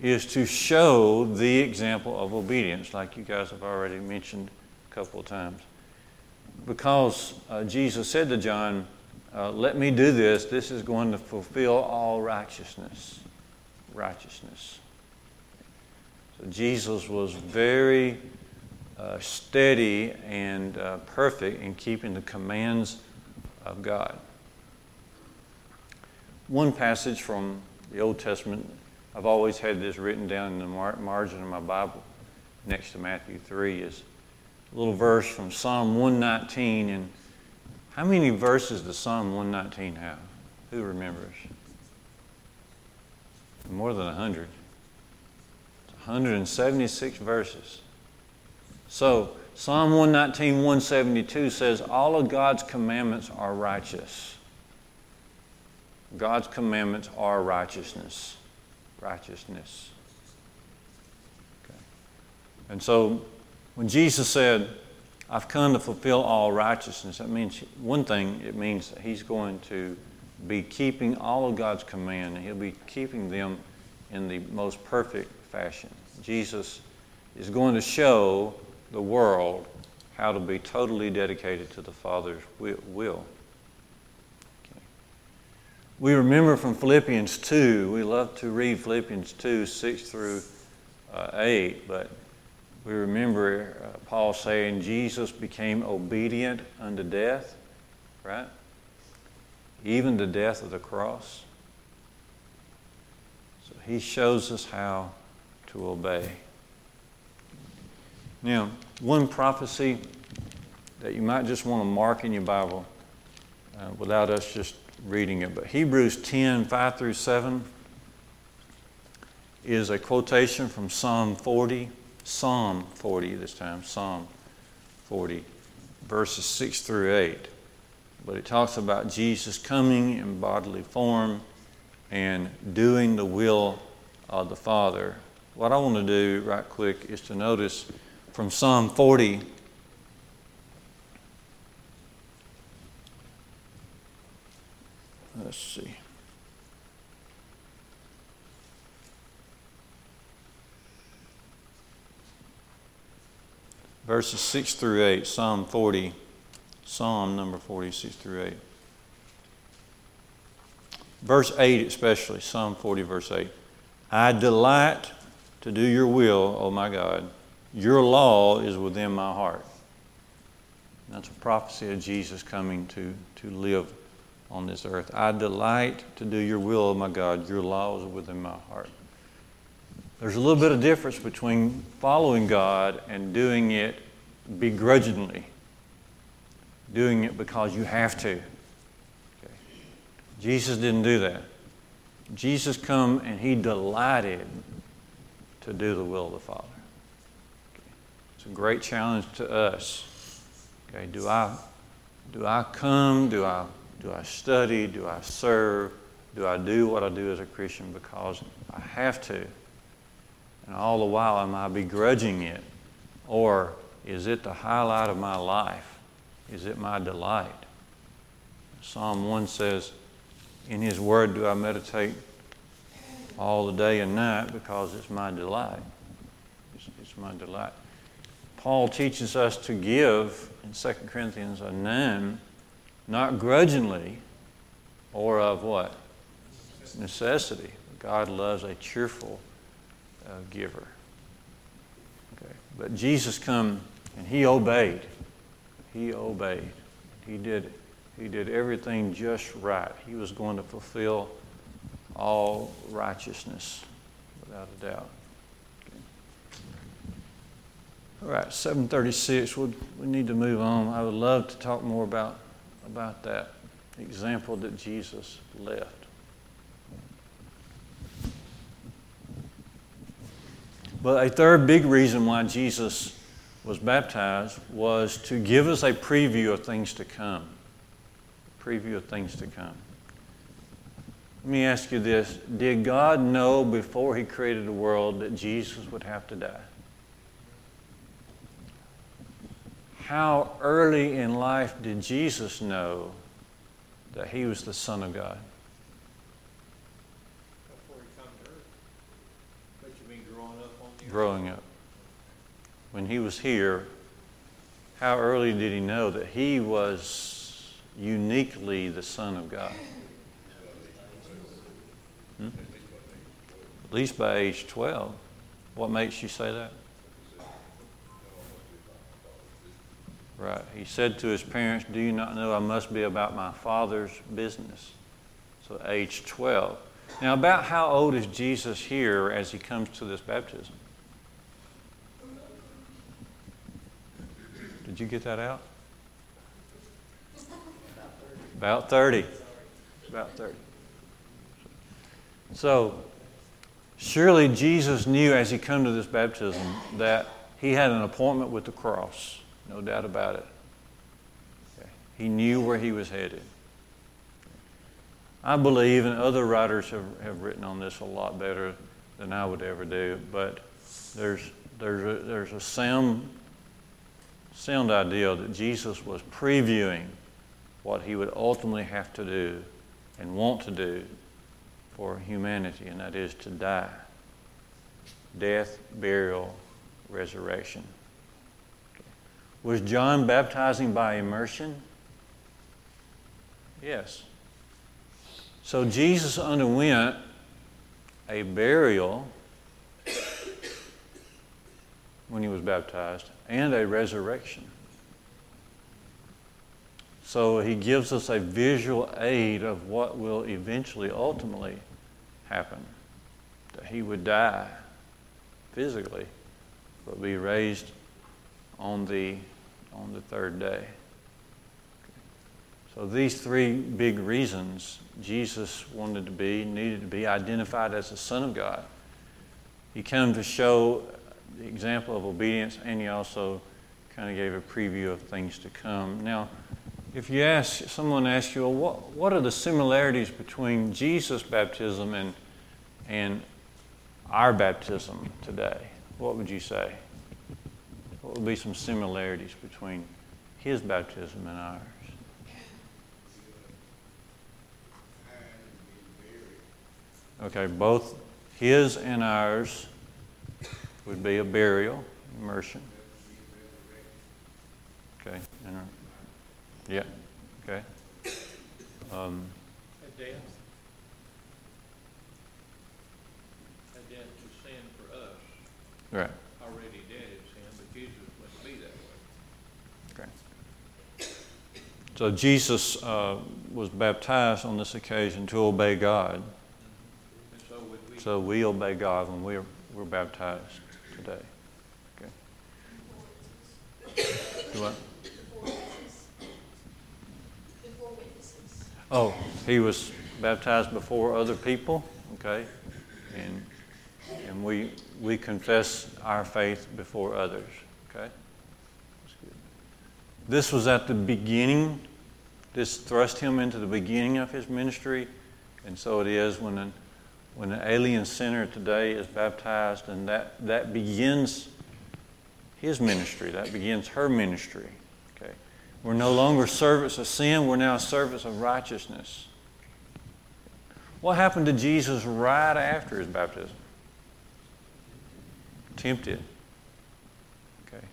is 0.00 0.24
to 0.26 0.46
show 0.46 1.24
the 1.24 1.58
example 1.58 2.16
of 2.16 2.32
obedience, 2.32 2.94
like 2.94 3.16
you 3.16 3.24
guys 3.24 3.50
have 3.50 3.64
already 3.64 3.98
mentioned 3.98 4.48
a 4.88 4.94
couple 4.94 5.18
of 5.18 5.26
times. 5.26 5.60
Because 6.64 7.34
uh, 7.50 7.64
Jesus 7.64 8.08
said 8.08 8.28
to 8.28 8.36
John, 8.36 8.86
uh, 9.34 9.50
Let 9.50 9.76
me 9.76 9.90
do 9.90 10.12
this, 10.12 10.44
this 10.44 10.70
is 10.70 10.84
going 10.84 11.10
to 11.10 11.18
fulfill 11.18 11.74
all 11.74 12.22
righteousness. 12.22 13.18
Righteousness. 13.92 14.78
So 16.38 16.46
Jesus 16.46 17.08
was 17.08 17.32
very 17.32 18.20
uh, 19.00 19.18
steady 19.18 20.12
and 20.28 20.78
uh, 20.78 20.98
perfect 20.98 21.60
in 21.60 21.74
keeping 21.74 22.14
the 22.14 22.22
commands 22.22 22.98
of 23.66 23.82
God. 23.82 24.16
One 26.48 26.72
passage 26.72 27.22
from 27.22 27.60
the 27.92 28.00
Old 28.00 28.18
Testament, 28.18 28.68
I've 29.14 29.26
always 29.26 29.58
had 29.58 29.80
this 29.80 29.98
written 29.98 30.26
down 30.26 30.54
in 30.54 30.58
the 30.58 30.66
mar- 30.66 30.96
margin 30.96 31.42
of 31.42 31.48
my 31.48 31.60
Bible 31.60 32.02
next 32.66 32.92
to 32.92 32.98
Matthew 32.98 33.38
3, 33.38 33.82
is 33.82 34.02
a 34.72 34.78
little 34.78 34.94
verse 34.94 35.26
from 35.26 35.50
Psalm 35.50 35.98
119. 35.98 36.88
And 36.88 37.10
how 37.92 38.04
many 38.04 38.30
verses 38.30 38.82
does 38.82 38.98
Psalm 38.98 39.34
119 39.34 39.96
have? 39.96 40.18
Who 40.70 40.82
remembers? 40.82 41.34
More 43.70 43.94
than 43.94 44.06
100. 44.06 44.48
176 46.04 47.18
verses. 47.18 47.80
So, 48.88 49.36
Psalm 49.54 49.92
119, 49.92 50.56
172 50.56 51.50
says, 51.50 51.80
All 51.80 52.16
of 52.16 52.28
God's 52.28 52.62
commandments 52.62 53.30
are 53.30 53.54
righteous. 53.54 54.36
God's 56.16 56.46
commandments 56.46 57.08
are 57.16 57.42
righteousness. 57.42 58.36
Righteousness. 59.00 59.90
Okay. 61.64 61.78
And 62.68 62.82
so 62.82 63.22
when 63.74 63.88
Jesus 63.88 64.28
said, 64.28 64.68
I've 65.30 65.48
come 65.48 65.72
to 65.72 65.78
fulfill 65.78 66.20
all 66.20 66.52
righteousness, 66.52 67.18
that 67.18 67.30
means 67.30 67.58
one 67.80 68.04
thing, 68.04 68.40
it 68.44 68.54
means 68.54 68.90
that 68.90 69.00
He's 69.00 69.22
going 69.22 69.58
to 69.60 69.96
be 70.46 70.62
keeping 70.62 71.16
all 71.16 71.48
of 71.48 71.56
God's 71.56 71.84
command, 71.84 72.36
and 72.36 72.44
He'll 72.44 72.54
be 72.54 72.74
keeping 72.86 73.30
them 73.30 73.58
in 74.10 74.28
the 74.28 74.40
most 74.52 74.84
perfect 74.84 75.32
fashion. 75.50 75.88
Jesus 76.22 76.80
is 77.36 77.48
going 77.48 77.74
to 77.74 77.80
show 77.80 78.54
the 78.90 79.00
world 79.00 79.66
how 80.16 80.32
to 80.32 80.40
be 80.40 80.58
totally 80.58 81.08
dedicated 81.08 81.70
to 81.70 81.80
the 81.80 81.92
Father's 81.92 82.42
will. 82.58 83.24
We 86.02 86.14
remember 86.14 86.56
from 86.56 86.74
Philippians 86.74 87.38
2, 87.38 87.92
we 87.92 88.02
love 88.02 88.34
to 88.38 88.50
read 88.50 88.80
Philippians 88.80 89.34
2, 89.34 89.66
6 89.66 90.02
through 90.02 90.42
uh, 91.14 91.30
8, 91.34 91.86
but 91.86 92.10
we 92.84 92.92
remember 92.92 93.76
uh, 93.80 93.98
Paul 94.06 94.32
saying 94.32 94.80
Jesus 94.80 95.30
became 95.30 95.84
obedient 95.84 96.60
unto 96.80 97.04
death, 97.04 97.54
right? 98.24 98.48
Even 99.84 100.16
the 100.16 100.26
death 100.26 100.64
of 100.64 100.72
the 100.72 100.80
cross. 100.80 101.44
So 103.68 103.76
he 103.86 104.00
shows 104.00 104.50
us 104.50 104.64
how 104.64 105.12
to 105.68 105.86
obey. 105.86 106.32
Now, 108.42 108.72
one 109.00 109.28
prophecy 109.28 109.98
that 110.98 111.14
you 111.14 111.22
might 111.22 111.46
just 111.46 111.64
want 111.64 111.82
to 111.82 111.84
mark 111.84 112.24
in 112.24 112.32
your 112.32 112.42
Bible 112.42 112.86
uh, 113.78 113.90
without 113.96 114.30
us 114.30 114.52
just 114.52 114.74
reading 115.06 115.42
it, 115.42 115.54
but 115.54 115.66
Hebrews 115.66 116.16
10 116.16 116.66
5 116.66 116.98
through 116.98 117.14
7 117.14 117.64
is 119.64 119.90
a 119.90 119.98
quotation 119.98 120.68
from 120.68 120.90
Psalm 120.90 121.36
40, 121.36 121.88
Psalm 122.24 122.84
40 122.94 123.34
this 123.36 123.54
time, 123.54 123.84
Psalm 123.84 124.26
40, 125.04 125.44
verses 126.02 126.44
6 126.44 126.82
through 126.82 127.14
8. 127.14 127.48
But 128.24 128.36
it 128.36 128.44
talks 128.44 128.76
about 128.76 129.10
Jesus 129.10 129.58
coming 129.58 130.18
in 130.18 130.40
bodily 130.40 130.82
form 130.82 131.40
and 132.10 132.50
doing 132.74 133.16
the 133.16 133.24
will 133.24 133.80
of 134.28 134.48
the 134.48 134.56
Father. 134.56 135.16
What 135.54 135.72
I 135.72 135.76
want 135.76 135.96
to 135.96 136.02
do 136.02 136.42
right 136.46 136.68
quick 136.68 137.06
is 137.08 137.20
to 137.22 137.34
notice 137.34 137.86
from 138.32 138.50
Psalm 138.50 138.88
40 138.88 139.40
Let's 145.36 145.56
see. 145.56 145.96
Verses 154.06 154.40
6 154.40 154.74
through 154.74 155.04
8, 155.04 155.26
Psalm 155.26 155.64
40, 155.64 156.12
Psalm 156.84 157.36
number 157.36 157.56
46 157.56 158.16
through 158.16 158.42
8. 158.42 158.52
Verse 161.22 161.52
8, 161.56 161.86
especially, 161.86 162.40
Psalm 162.40 162.74
40, 162.74 163.02
verse 163.02 163.30
8. 163.30 163.48
I 164.10 164.32
delight 164.32 165.10
to 165.60 165.70
do 165.70 165.80
your 165.80 166.08
will, 166.08 166.56
O 166.58 166.70
my 166.70 166.88
God. 166.88 167.30
Your 167.72 168.02
law 168.02 168.58
is 168.58 168.76
within 168.76 169.12
my 169.12 169.32
heart. 169.32 169.64
That's 171.08 171.28
a 171.28 171.32
prophecy 171.34 171.92
of 171.92 172.00
Jesus 172.00 172.42
coming 172.42 172.86
to, 172.88 173.14
to 173.36 173.50
live 173.50 173.92
on 174.52 174.66
this 174.66 174.84
earth. 174.84 175.10
I 175.14 175.32
delight 175.32 176.04
to 176.16 176.24
do 176.24 176.36
your 176.36 176.58
will, 176.58 176.94
my 176.94 177.08
God. 177.08 177.48
Your 177.48 177.62
law 177.62 177.98
is 177.98 178.04
within 178.04 178.42
my 178.42 178.54
heart. 178.68 178.90
There's 180.20 180.36
a 180.36 180.40
little 180.40 180.60
bit 180.60 180.70
of 180.70 180.80
difference 180.80 181.18
between 181.18 181.82
following 181.98 182.46
God 182.46 183.02
and 183.08 183.32
doing 183.32 183.72
it 183.72 183.96
begrudgingly, 184.60 185.44
doing 186.92 187.24
it 187.24 187.36
because 187.36 187.74
you 187.74 187.82
have 187.82 188.16
to. 188.20 188.32
Okay. 188.34 189.54
Jesus 190.38 190.76
didn't 190.76 191.02
do 191.02 191.18
that. 191.20 191.42
Jesus 192.34 192.76
come 192.76 193.20
and 193.24 193.40
he 193.40 193.54
delighted 193.54 194.46
to 195.62 195.72
do 195.72 195.94
the 195.94 196.04
will 196.04 196.26
of 196.26 196.32
the 196.32 196.38
Father. 196.38 196.64
Okay. 197.74 197.88
It's 198.36 198.46
a 198.46 198.50
great 198.50 198.82
challenge 198.82 199.24
to 199.36 199.50
us. 199.50 200.04
Okay, 200.88 201.06
do 201.06 201.26
I 201.26 201.56
do 202.32 202.46
I 202.46 202.64
come? 202.72 203.28
Do 203.28 203.44
I 203.44 203.66
do 204.02 204.12
I 204.12 204.22
study? 204.22 204.86
Do 204.86 205.06
I 205.06 205.20
serve? 205.20 205.92
Do 206.34 206.46
I 206.46 206.56
do 206.56 206.88
what 206.88 207.04
I 207.04 207.08
do 207.08 207.30
as 207.30 207.40
a 207.40 207.46
Christian 207.46 207.92
because 207.92 208.42
I 208.72 208.80
have 208.80 209.20
to? 209.22 209.46
And 210.66 210.74
all 210.74 210.98
the 210.98 211.04
while, 211.04 211.38
am 211.38 211.54
I 211.54 211.68
begrudging 211.68 212.42
it? 212.42 212.62
Or 213.28 213.74
is 214.04 214.26
it 214.26 214.42
the 214.42 214.52
highlight 214.52 215.08
of 215.08 215.18
my 215.18 215.36
life? 215.36 215.98
Is 216.52 216.66
it 216.66 216.78
my 216.78 216.98
delight? 216.98 217.50
Psalm 218.80 219.28
1 219.28 219.46
says, 219.46 219.92
In 220.68 220.82
His 220.82 220.98
Word 220.98 221.34
do 221.34 221.46
I 221.46 221.54
meditate 221.54 222.14
all 223.38 223.66
the 223.66 223.72
day 223.72 224.00
and 224.00 224.14
night 224.14 224.52
because 224.52 224.94
it's 224.94 225.10
my 225.10 225.30
delight. 225.30 225.80
It's, 226.74 226.88
it's 227.00 227.16
my 227.16 227.34
delight. 227.36 227.72
Paul 228.56 228.88
teaches 228.88 229.36
us 229.36 229.56
to 229.58 229.74
give 229.74 230.50
in 230.64 230.72
2 230.72 230.92
Corinthians 231.06 231.60
9, 231.60 232.38
not 233.08 233.38
grudgingly 233.38 234.18
or 235.12 235.40
of 235.40 235.62
what? 235.62 235.94
Necessity. 236.98 237.70
God 237.98 238.28
loves 238.28 238.64
a 238.64 238.74
cheerful 238.76 239.40
uh, 240.26 240.30
giver. 240.50 240.86
Okay. 242.36 242.52
But 242.76 242.94
Jesus 242.94 243.38
come 243.38 243.80
and 244.16 244.26
he 244.26 244.44
obeyed. 244.46 245.00
He 245.92 246.12
obeyed. 246.12 246.70
He 247.26 247.36
did, 247.36 247.72
he 248.18 248.28
did 248.28 248.48
everything 248.48 249.14
just 249.14 249.54
right. 249.56 249.92
He 250.06 250.14
was 250.14 250.32
going 250.32 250.56
to 250.56 250.62
fulfill 250.62 251.30
all 252.16 252.72
righteousness, 252.90 253.84
without 254.46 254.68
a 254.80 254.84
doubt. 254.84 255.08
All 258.22 258.28
right, 258.28 258.52
736. 258.52 259.56
We'll, 259.56 259.72
we 259.98 260.06
need 260.06 260.26
to 260.28 260.34
move 260.34 260.60
on. 260.60 260.88
I 260.88 261.02
would 261.02 261.14
love 261.14 261.48
to 261.48 261.56
talk 261.56 261.82
more 261.82 262.04
about, 262.04 262.38
about 262.92 263.22
that 263.22 263.52
example 263.98 264.54
that 264.54 264.76
Jesus 264.76 265.38
left. 265.58 266.04
But 271.02 271.26
a 271.26 271.30
third 271.30 271.66
big 271.66 271.86
reason 271.86 272.26
why 272.26 272.42
Jesus 272.42 273.18
was 273.64 273.78
baptized 273.78 274.58
was 274.70 275.16
to 275.22 275.40
give 275.40 275.68
us 275.68 275.82
a 275.82 275.94
preview 275.94 276.52
of 276.52 276.66
things 276.66 276.92
to 276.94 277.06
come. 277.06 277.48
Preview 278.62 278.96
of 278.96 279.06
things 279.06 279.36
to 279.36 279.46
come. 279.46 279.74
Let 281.42 281.50
me 281.50 281.64
ask 281.64 281.90
you 281.92 281.98
this 281.98 282.38
Did 282.58 282.84
God 282.84 283.20
know 283.22 283.64
before 283.64 284.16
He 284.16 284.24
created 284.24 284.66
the 284.66 284.72
world 284.72 285.20
that 285.20 285.34
Jesus 285.34 285.90
would 285.90 286.04
have 286.04 286.26
to 286.26 286.36
die? 286.36 286.60
How 290.12 290.50
early 290.60 291.16
in 291.16 291.36
life 291.36 291.74
did 291.80 292.02
Jesus 292.02 292.60
know 292.60 293.12
that 294.12 294.28
He 294.28 294.44
was 294.44 294.62
the 294.62 294.74
Son 294.74 295.02
of 295.02 295.14
God? 295.14 295.38
Before 297.66 298.02
he 298.02 298.22
come 298.22 298.30
to 298.44 298.50
earth. 298.50 298.64
But 299.80 299.92
you 300.02 300.14
mean 300.14 300.26
growing 300.30 300.58
up 300.58 300.82
on 300.82 300.90
the 300.98 301.04
earth? 301.06 301.10
Growing 301.10 301.48
up. 301.48 301.62
When 302.90 303.06
He 303.06 303.20
was 303.20 303.38
here, 303.38 303.86
how 305.00 305.18
early 305.18 305.54
did 305.54 305.72
He 305.72 305.80
know 305.80 306.10
that 306.10 306.26
He 306.26 306.60
was 306.60 307.72
uniquely 307.98 308.90
the 308.90 309.02
Son 309.02 309.38
of 309.38 309.48
God? 309.48 309.72
Hmm? 312.36 312.48
At 313.86 313.94
least 313.94 314.18
by 314.18 314.36
age 314.36 314.66
12. 314.66 315.14
What 315.74 315.88
makes 315.88 316.22
you 316.22 316.28
say 316.28 316.52
that? 316.52 316.72
Right. 320.42 320.64
He 320.74 320.84
said 320.84 321.20
to 321.20 321.28
his 321.28 321.40
parents, 321.40 321.86
Do 321.92 322.00
you 322.00 322.10
not 322.10 322.34
know 322.34 322.52
I 322.52 322.58
must 322.58 322.92
be 322.92 323.04
about 323.04 323.36
my 323.36 323.52
Father's 323.52 324.10
business? 324.34 324.90
So, 325.68 325.80
age 325.86 326.24
12. 326.24 326.76
Now, 327.20 327.34
about 327.34 327.62
how 327.62 327.86
old 327.86 328.16
is 328.16 328.26
Jesus 328.26 328.80
here 328.80 329.30
as 329.30 329.52
he 329.52 329.58
comes 329.58 329.88
to 329.98 330.04
this 330.04 330.20
baptism? 330.20 330.74
Did 334.84 334.98
you 334.98 335.06
get 335.06 335.22
that 335.22 335.38
out? 335.38 335.60
About 338.56 338.90
30. 338.90 339.24
About 340.08 340.32
30. 340.32 340.54
So, 342.54 342.98
surely 343.96 344.48
Jesus 344.48 345.06
knew 345.06 345.32
as 345.32 345.52
he 345.52 345.58
come 345.58 345.84
to 345.84 345.92
this 345.92 346.06
baptism 346.06 346.74
that 346.96 347.28
he 347.60 347.74
had 347.74 347.92
an 347.92 348.02
appointment 348.02 348.50
with 348.50 348.64
the 348.64 348.72
cross. 348.72 349.38
No 349.68 349.80
doubt 349.80 350.04
about 350.04 350.36
it. 350.36 350.46
He 352.18 352.28
knew 352.28 352.60
where 352.60 352.78
he 352.78 352.92
was 352.92 353.10
headed. 353.10 353.42
I 355.42 355.56
believe, 355.56 356.04
and 356.04 356.18
other 356.18 356.46
writers 356.46 356.90
have, 356.90 357.04
have 357.22 357.42
written 357.42 357.64
on 357.64 357.80
this 357.80 358.00
a 358.00 358.04
lot 358.04 358.38
better 358.38 358.74
than 359.18 359.32
I 359.32 359.44
would 359.44 359.62
ever 359.62 359.84
do, 359.84 360.20
but 360.30 360.60
there's, 361.16 361.50
there's, 361.78 362.20
a, 362.20 362.22
there's 362.24 362.52
a 362.52 362.60
sound, 362.60 363.28
sound 364.54 364.92
idea 364.92 365.34
that 365.34 365.52
Jesus 365.52 366.04
was 366.06 366.22
previewing 366.22 367.06
what 367.82 368.02
he 368.02 368.14
would 368.14 368.32
ultimately 368.36 368.84
have 368.84 369.12
to 369.14 369.24
do 369.24 369.64
and 370.20 370.36
want 370.36 370.62
to 370.62 370.70
do 370.70 371.04
for 371.96 372.18
humanity, 372.20 372.86
and 372.86 373.00
that 373.00 373.16
is 373.16 373.34
to 373.34 373.50
die. 373.50 373.90
Death, 375.38 375.78
burial, 375.94 376.54
resurrection. 377.08 377.82
Was 379.62 379.80
John 379.80 380.26
baptizing 380.26 380.92
by 380.92 381.16
immersion? 381.16 381.80
Yes. 383.82 384.22
So 385.62 385.84
Jesus 385.84 386.38
underwent 386.38 387.16
a 388.28 388.42
burial 388.42 389.28
when 392.28 392.42
he 392.42 392.48
was 392.48 392.60
baptized 392.60 393.26
and 393.48 393.74
a 393.74 393.86
resurrection. 393.86 394.64
So 397.24 397.60
he 397.60 397.74
gives 397.74 398.12
us 398.12 398.28
a 398.28 398.38
visual 398.38 399.08
aid 399.16 399.62
of 399.62 399.88
what 399.88 400.18
will 400.18 400.42
eventually, 400.44 401.10
ultimately 401.10 401.76
happen. 402.48 402.84
That 403.74 403.86
he 403.86 404.02
would 404.02 404.24
die 404.24 404.68
physically, 405.72 406.26
but 407.06 407.22
be 407.22 407.36
raised 407.36 407.90
on 408.78 409.06
the, 409.06 409.36
on 409.94 410.12
the 410.12 410.20
third 410.20 410.58
day. 410.58 410.84
So 412.94 413.06
these 413.06 413.40
three 413.40 413.74
big 413.74 414.18
reasons 414.18 414.98
Jesus 415.22 415.90
wanted 415.92 416.26
to 416.26 416.32
be, 416.32 416.64
needed 416.64 417.00
to 417.00 417.06
be 417.06 417.26
identified 417.26 417.94
as 417.94 418.10
the 418.10 418.16
Son 418.16 418.42
of 418.42 418.54
God. 418.54 418.84
He 419.94 420.02
came 420.02 420.34
to 420.34 420.42
show 420.42 421.02
the 421.58 421.66
example 421.66 422.16
of 422.16 422.24
obedience, 422.24 422.78
and 422.84 423.00
he 423.00 423.08
also 423.08 423.60
kind 424.14 424.30
of 424.30 424.36
gave 424.36 424.54
a 424.54 424.60
preview 424.60 425.10
of 425.10 425.20
things 425.22 425.58
to 425.58 425.70
come. 425.70 426.22
Now, 426.22 426.48
if 427.14 427.28
you 427.28 427.42
ask 427.42 427.88
someone 427.88 428.26
asks 428.26 428.54
you, 428.54 428.62
well, 428.62 428.72
what, 428.72 429.10
what 429.10 429.32
are 429.32 429.40
the 429.40 429.52
similarities 429.52 430.30
between 430.30 430.92
Jesus' 430.92 431.42
baptism 431.42 432.14
and, 432.14 432.34
and 433.08 433.42
our 434.30 434.52
baptism 434.52 435.30
today? 435.42 435.78
What 436.18 436.36
would 436.36 436.48
you 436.48 436.60
say? 436.60 436.92
What 438.32 438.40
would 438.40 438.46
be 438.46 438.56
some 438.56 438.74
similarities 438.74 439.54
between 439.60 440.06
his 440.56 440.80
baptism 440.80 441.46
and 441.46 441.58
ours? 441.58 441.82
Okay, 447.42 447.66
both 447.66 448.14
his 448.58 448.96
and 448.96 449.22
ours 449.22 449.86
would 451.04 451.22
be 451.22 451.36
a 451.36 451.44
burial, 451.44 452.02
immersion. 452.40 452.80
Okay, 455.20 455.38
and, 455.66 455.76
yeah, 456.88 457.02
okay. 457.64 457.82
Um, 459.12 459.44
A 460.06 460.18
death. 460.18 460.28
A 463.94 464.10
death 464.10 464.24
to 464.24 464.48
sin 464.66 464.80
for 464.96 465.14
us, 465.14 465.36
right, 466.12 466.30
already 466.62 467.02
dead 467.08 467.28
in 467.28 467.42
sin, 467.52 467.62
but 467.76 467.92
Jesus 467.92 468.14
wouldn't 468.40 468.64
be 468.64 468.74
that 468.80 468.94
way. 469.02 470.24
okay. 470.24 470.30
So 472.16 472.30
Jesus 472.30 473.02
uh, 473.02 473.38
was 473.72 473.88
baptized 473.88 474.64
on 474.64 474.76
this 474.76 474.94
occasion 474.94 475.46
to 475.48 475.58
obey 475.64 475.96
God. 475.96 476.42
So 477.68 477.80
we. 477.80 478.18
So 478.18 478.40
we 478.40 478.64
obey 478.64 478.94
God 478.94 479.28
when 479.28 479.42
we're, 479.42 479.64
we're 479.94 480.04
baptized 480.04 480.80
today. 481.16 481.42
Okay. 482.16 482.30
Do? 484.74 484.88
Oh, 489.10 489.34
he 489.66 489.78
was 489.78 490.10
baptized 490.40 490.92
before 490.92 491.36
other 491.36 491.54
people, 491.54 492.02
okay? 492.34 492.66
And, 493.36 493.62
and 494.48 494.64
we, 494.64 494.92
we 495.20 495.36
confess 495.36 496.08
our 496.24 496.46
faith 496.46 496.88
before 496.96 497.34
others, 497.34 497.68
okay? 498.08 498.30
This 500.48 500.72
was 500.72 500.86
at 500.86 501.06
the 501.06 501.14
beginning, 501.14 502.00
this 502.74 502.96
thrust 502.96 503.38
him 503.38 503.58
into 503.58 503.78
the 503.78 503.86
beginning 503.86 504.38
of 504.38 504.50
his 504.50 504.68
ministry, 504.68 505.28
and 505.86 505.98
so 505.98 506.20
it 506.20 506.26
is 506.26 506.60
when 506.60 506.78
an, 506.78 506.92
when 507.54 507.72
an 507.72 507.80
alien 507.84 508.24
sinner 508.24 508.66
today 508.66 509.12
is 509.12 509.26
baptized, 509.26 510.08
and 510.08 510.28
that, 510.28 510.54
that 510.66 510.92
begins 510.92 511.68
his 512.80 513.00
ministry, 513.00 513.50
that 513.50 513.72
begins 513.72 514.08
her 514.08 514.28
ministry, 514.28 514.88
okay? 515.36 515.52
We're 516.02 516.14
no 516.14 516.32
longer 516.32 516.66
servants 516.66 517.18
of 517.18 517.28
sin, 517.28 517.66
we're 517.66 517.76
now 517.76 517.96
servants 517.96 518.44
of 518.44 518.60
righteousness. 518.60 519.46
What 521.20 521.36
happened 521.36 521.66
to 521.66 521.72
Jesus 521.72 522.24
right 522.24 522.76
after 522.76 523.20
his 523.20 523.28
baptism? 523.28 523.70
Tempted. 525.96 526.42
Okay. 527.86 528.04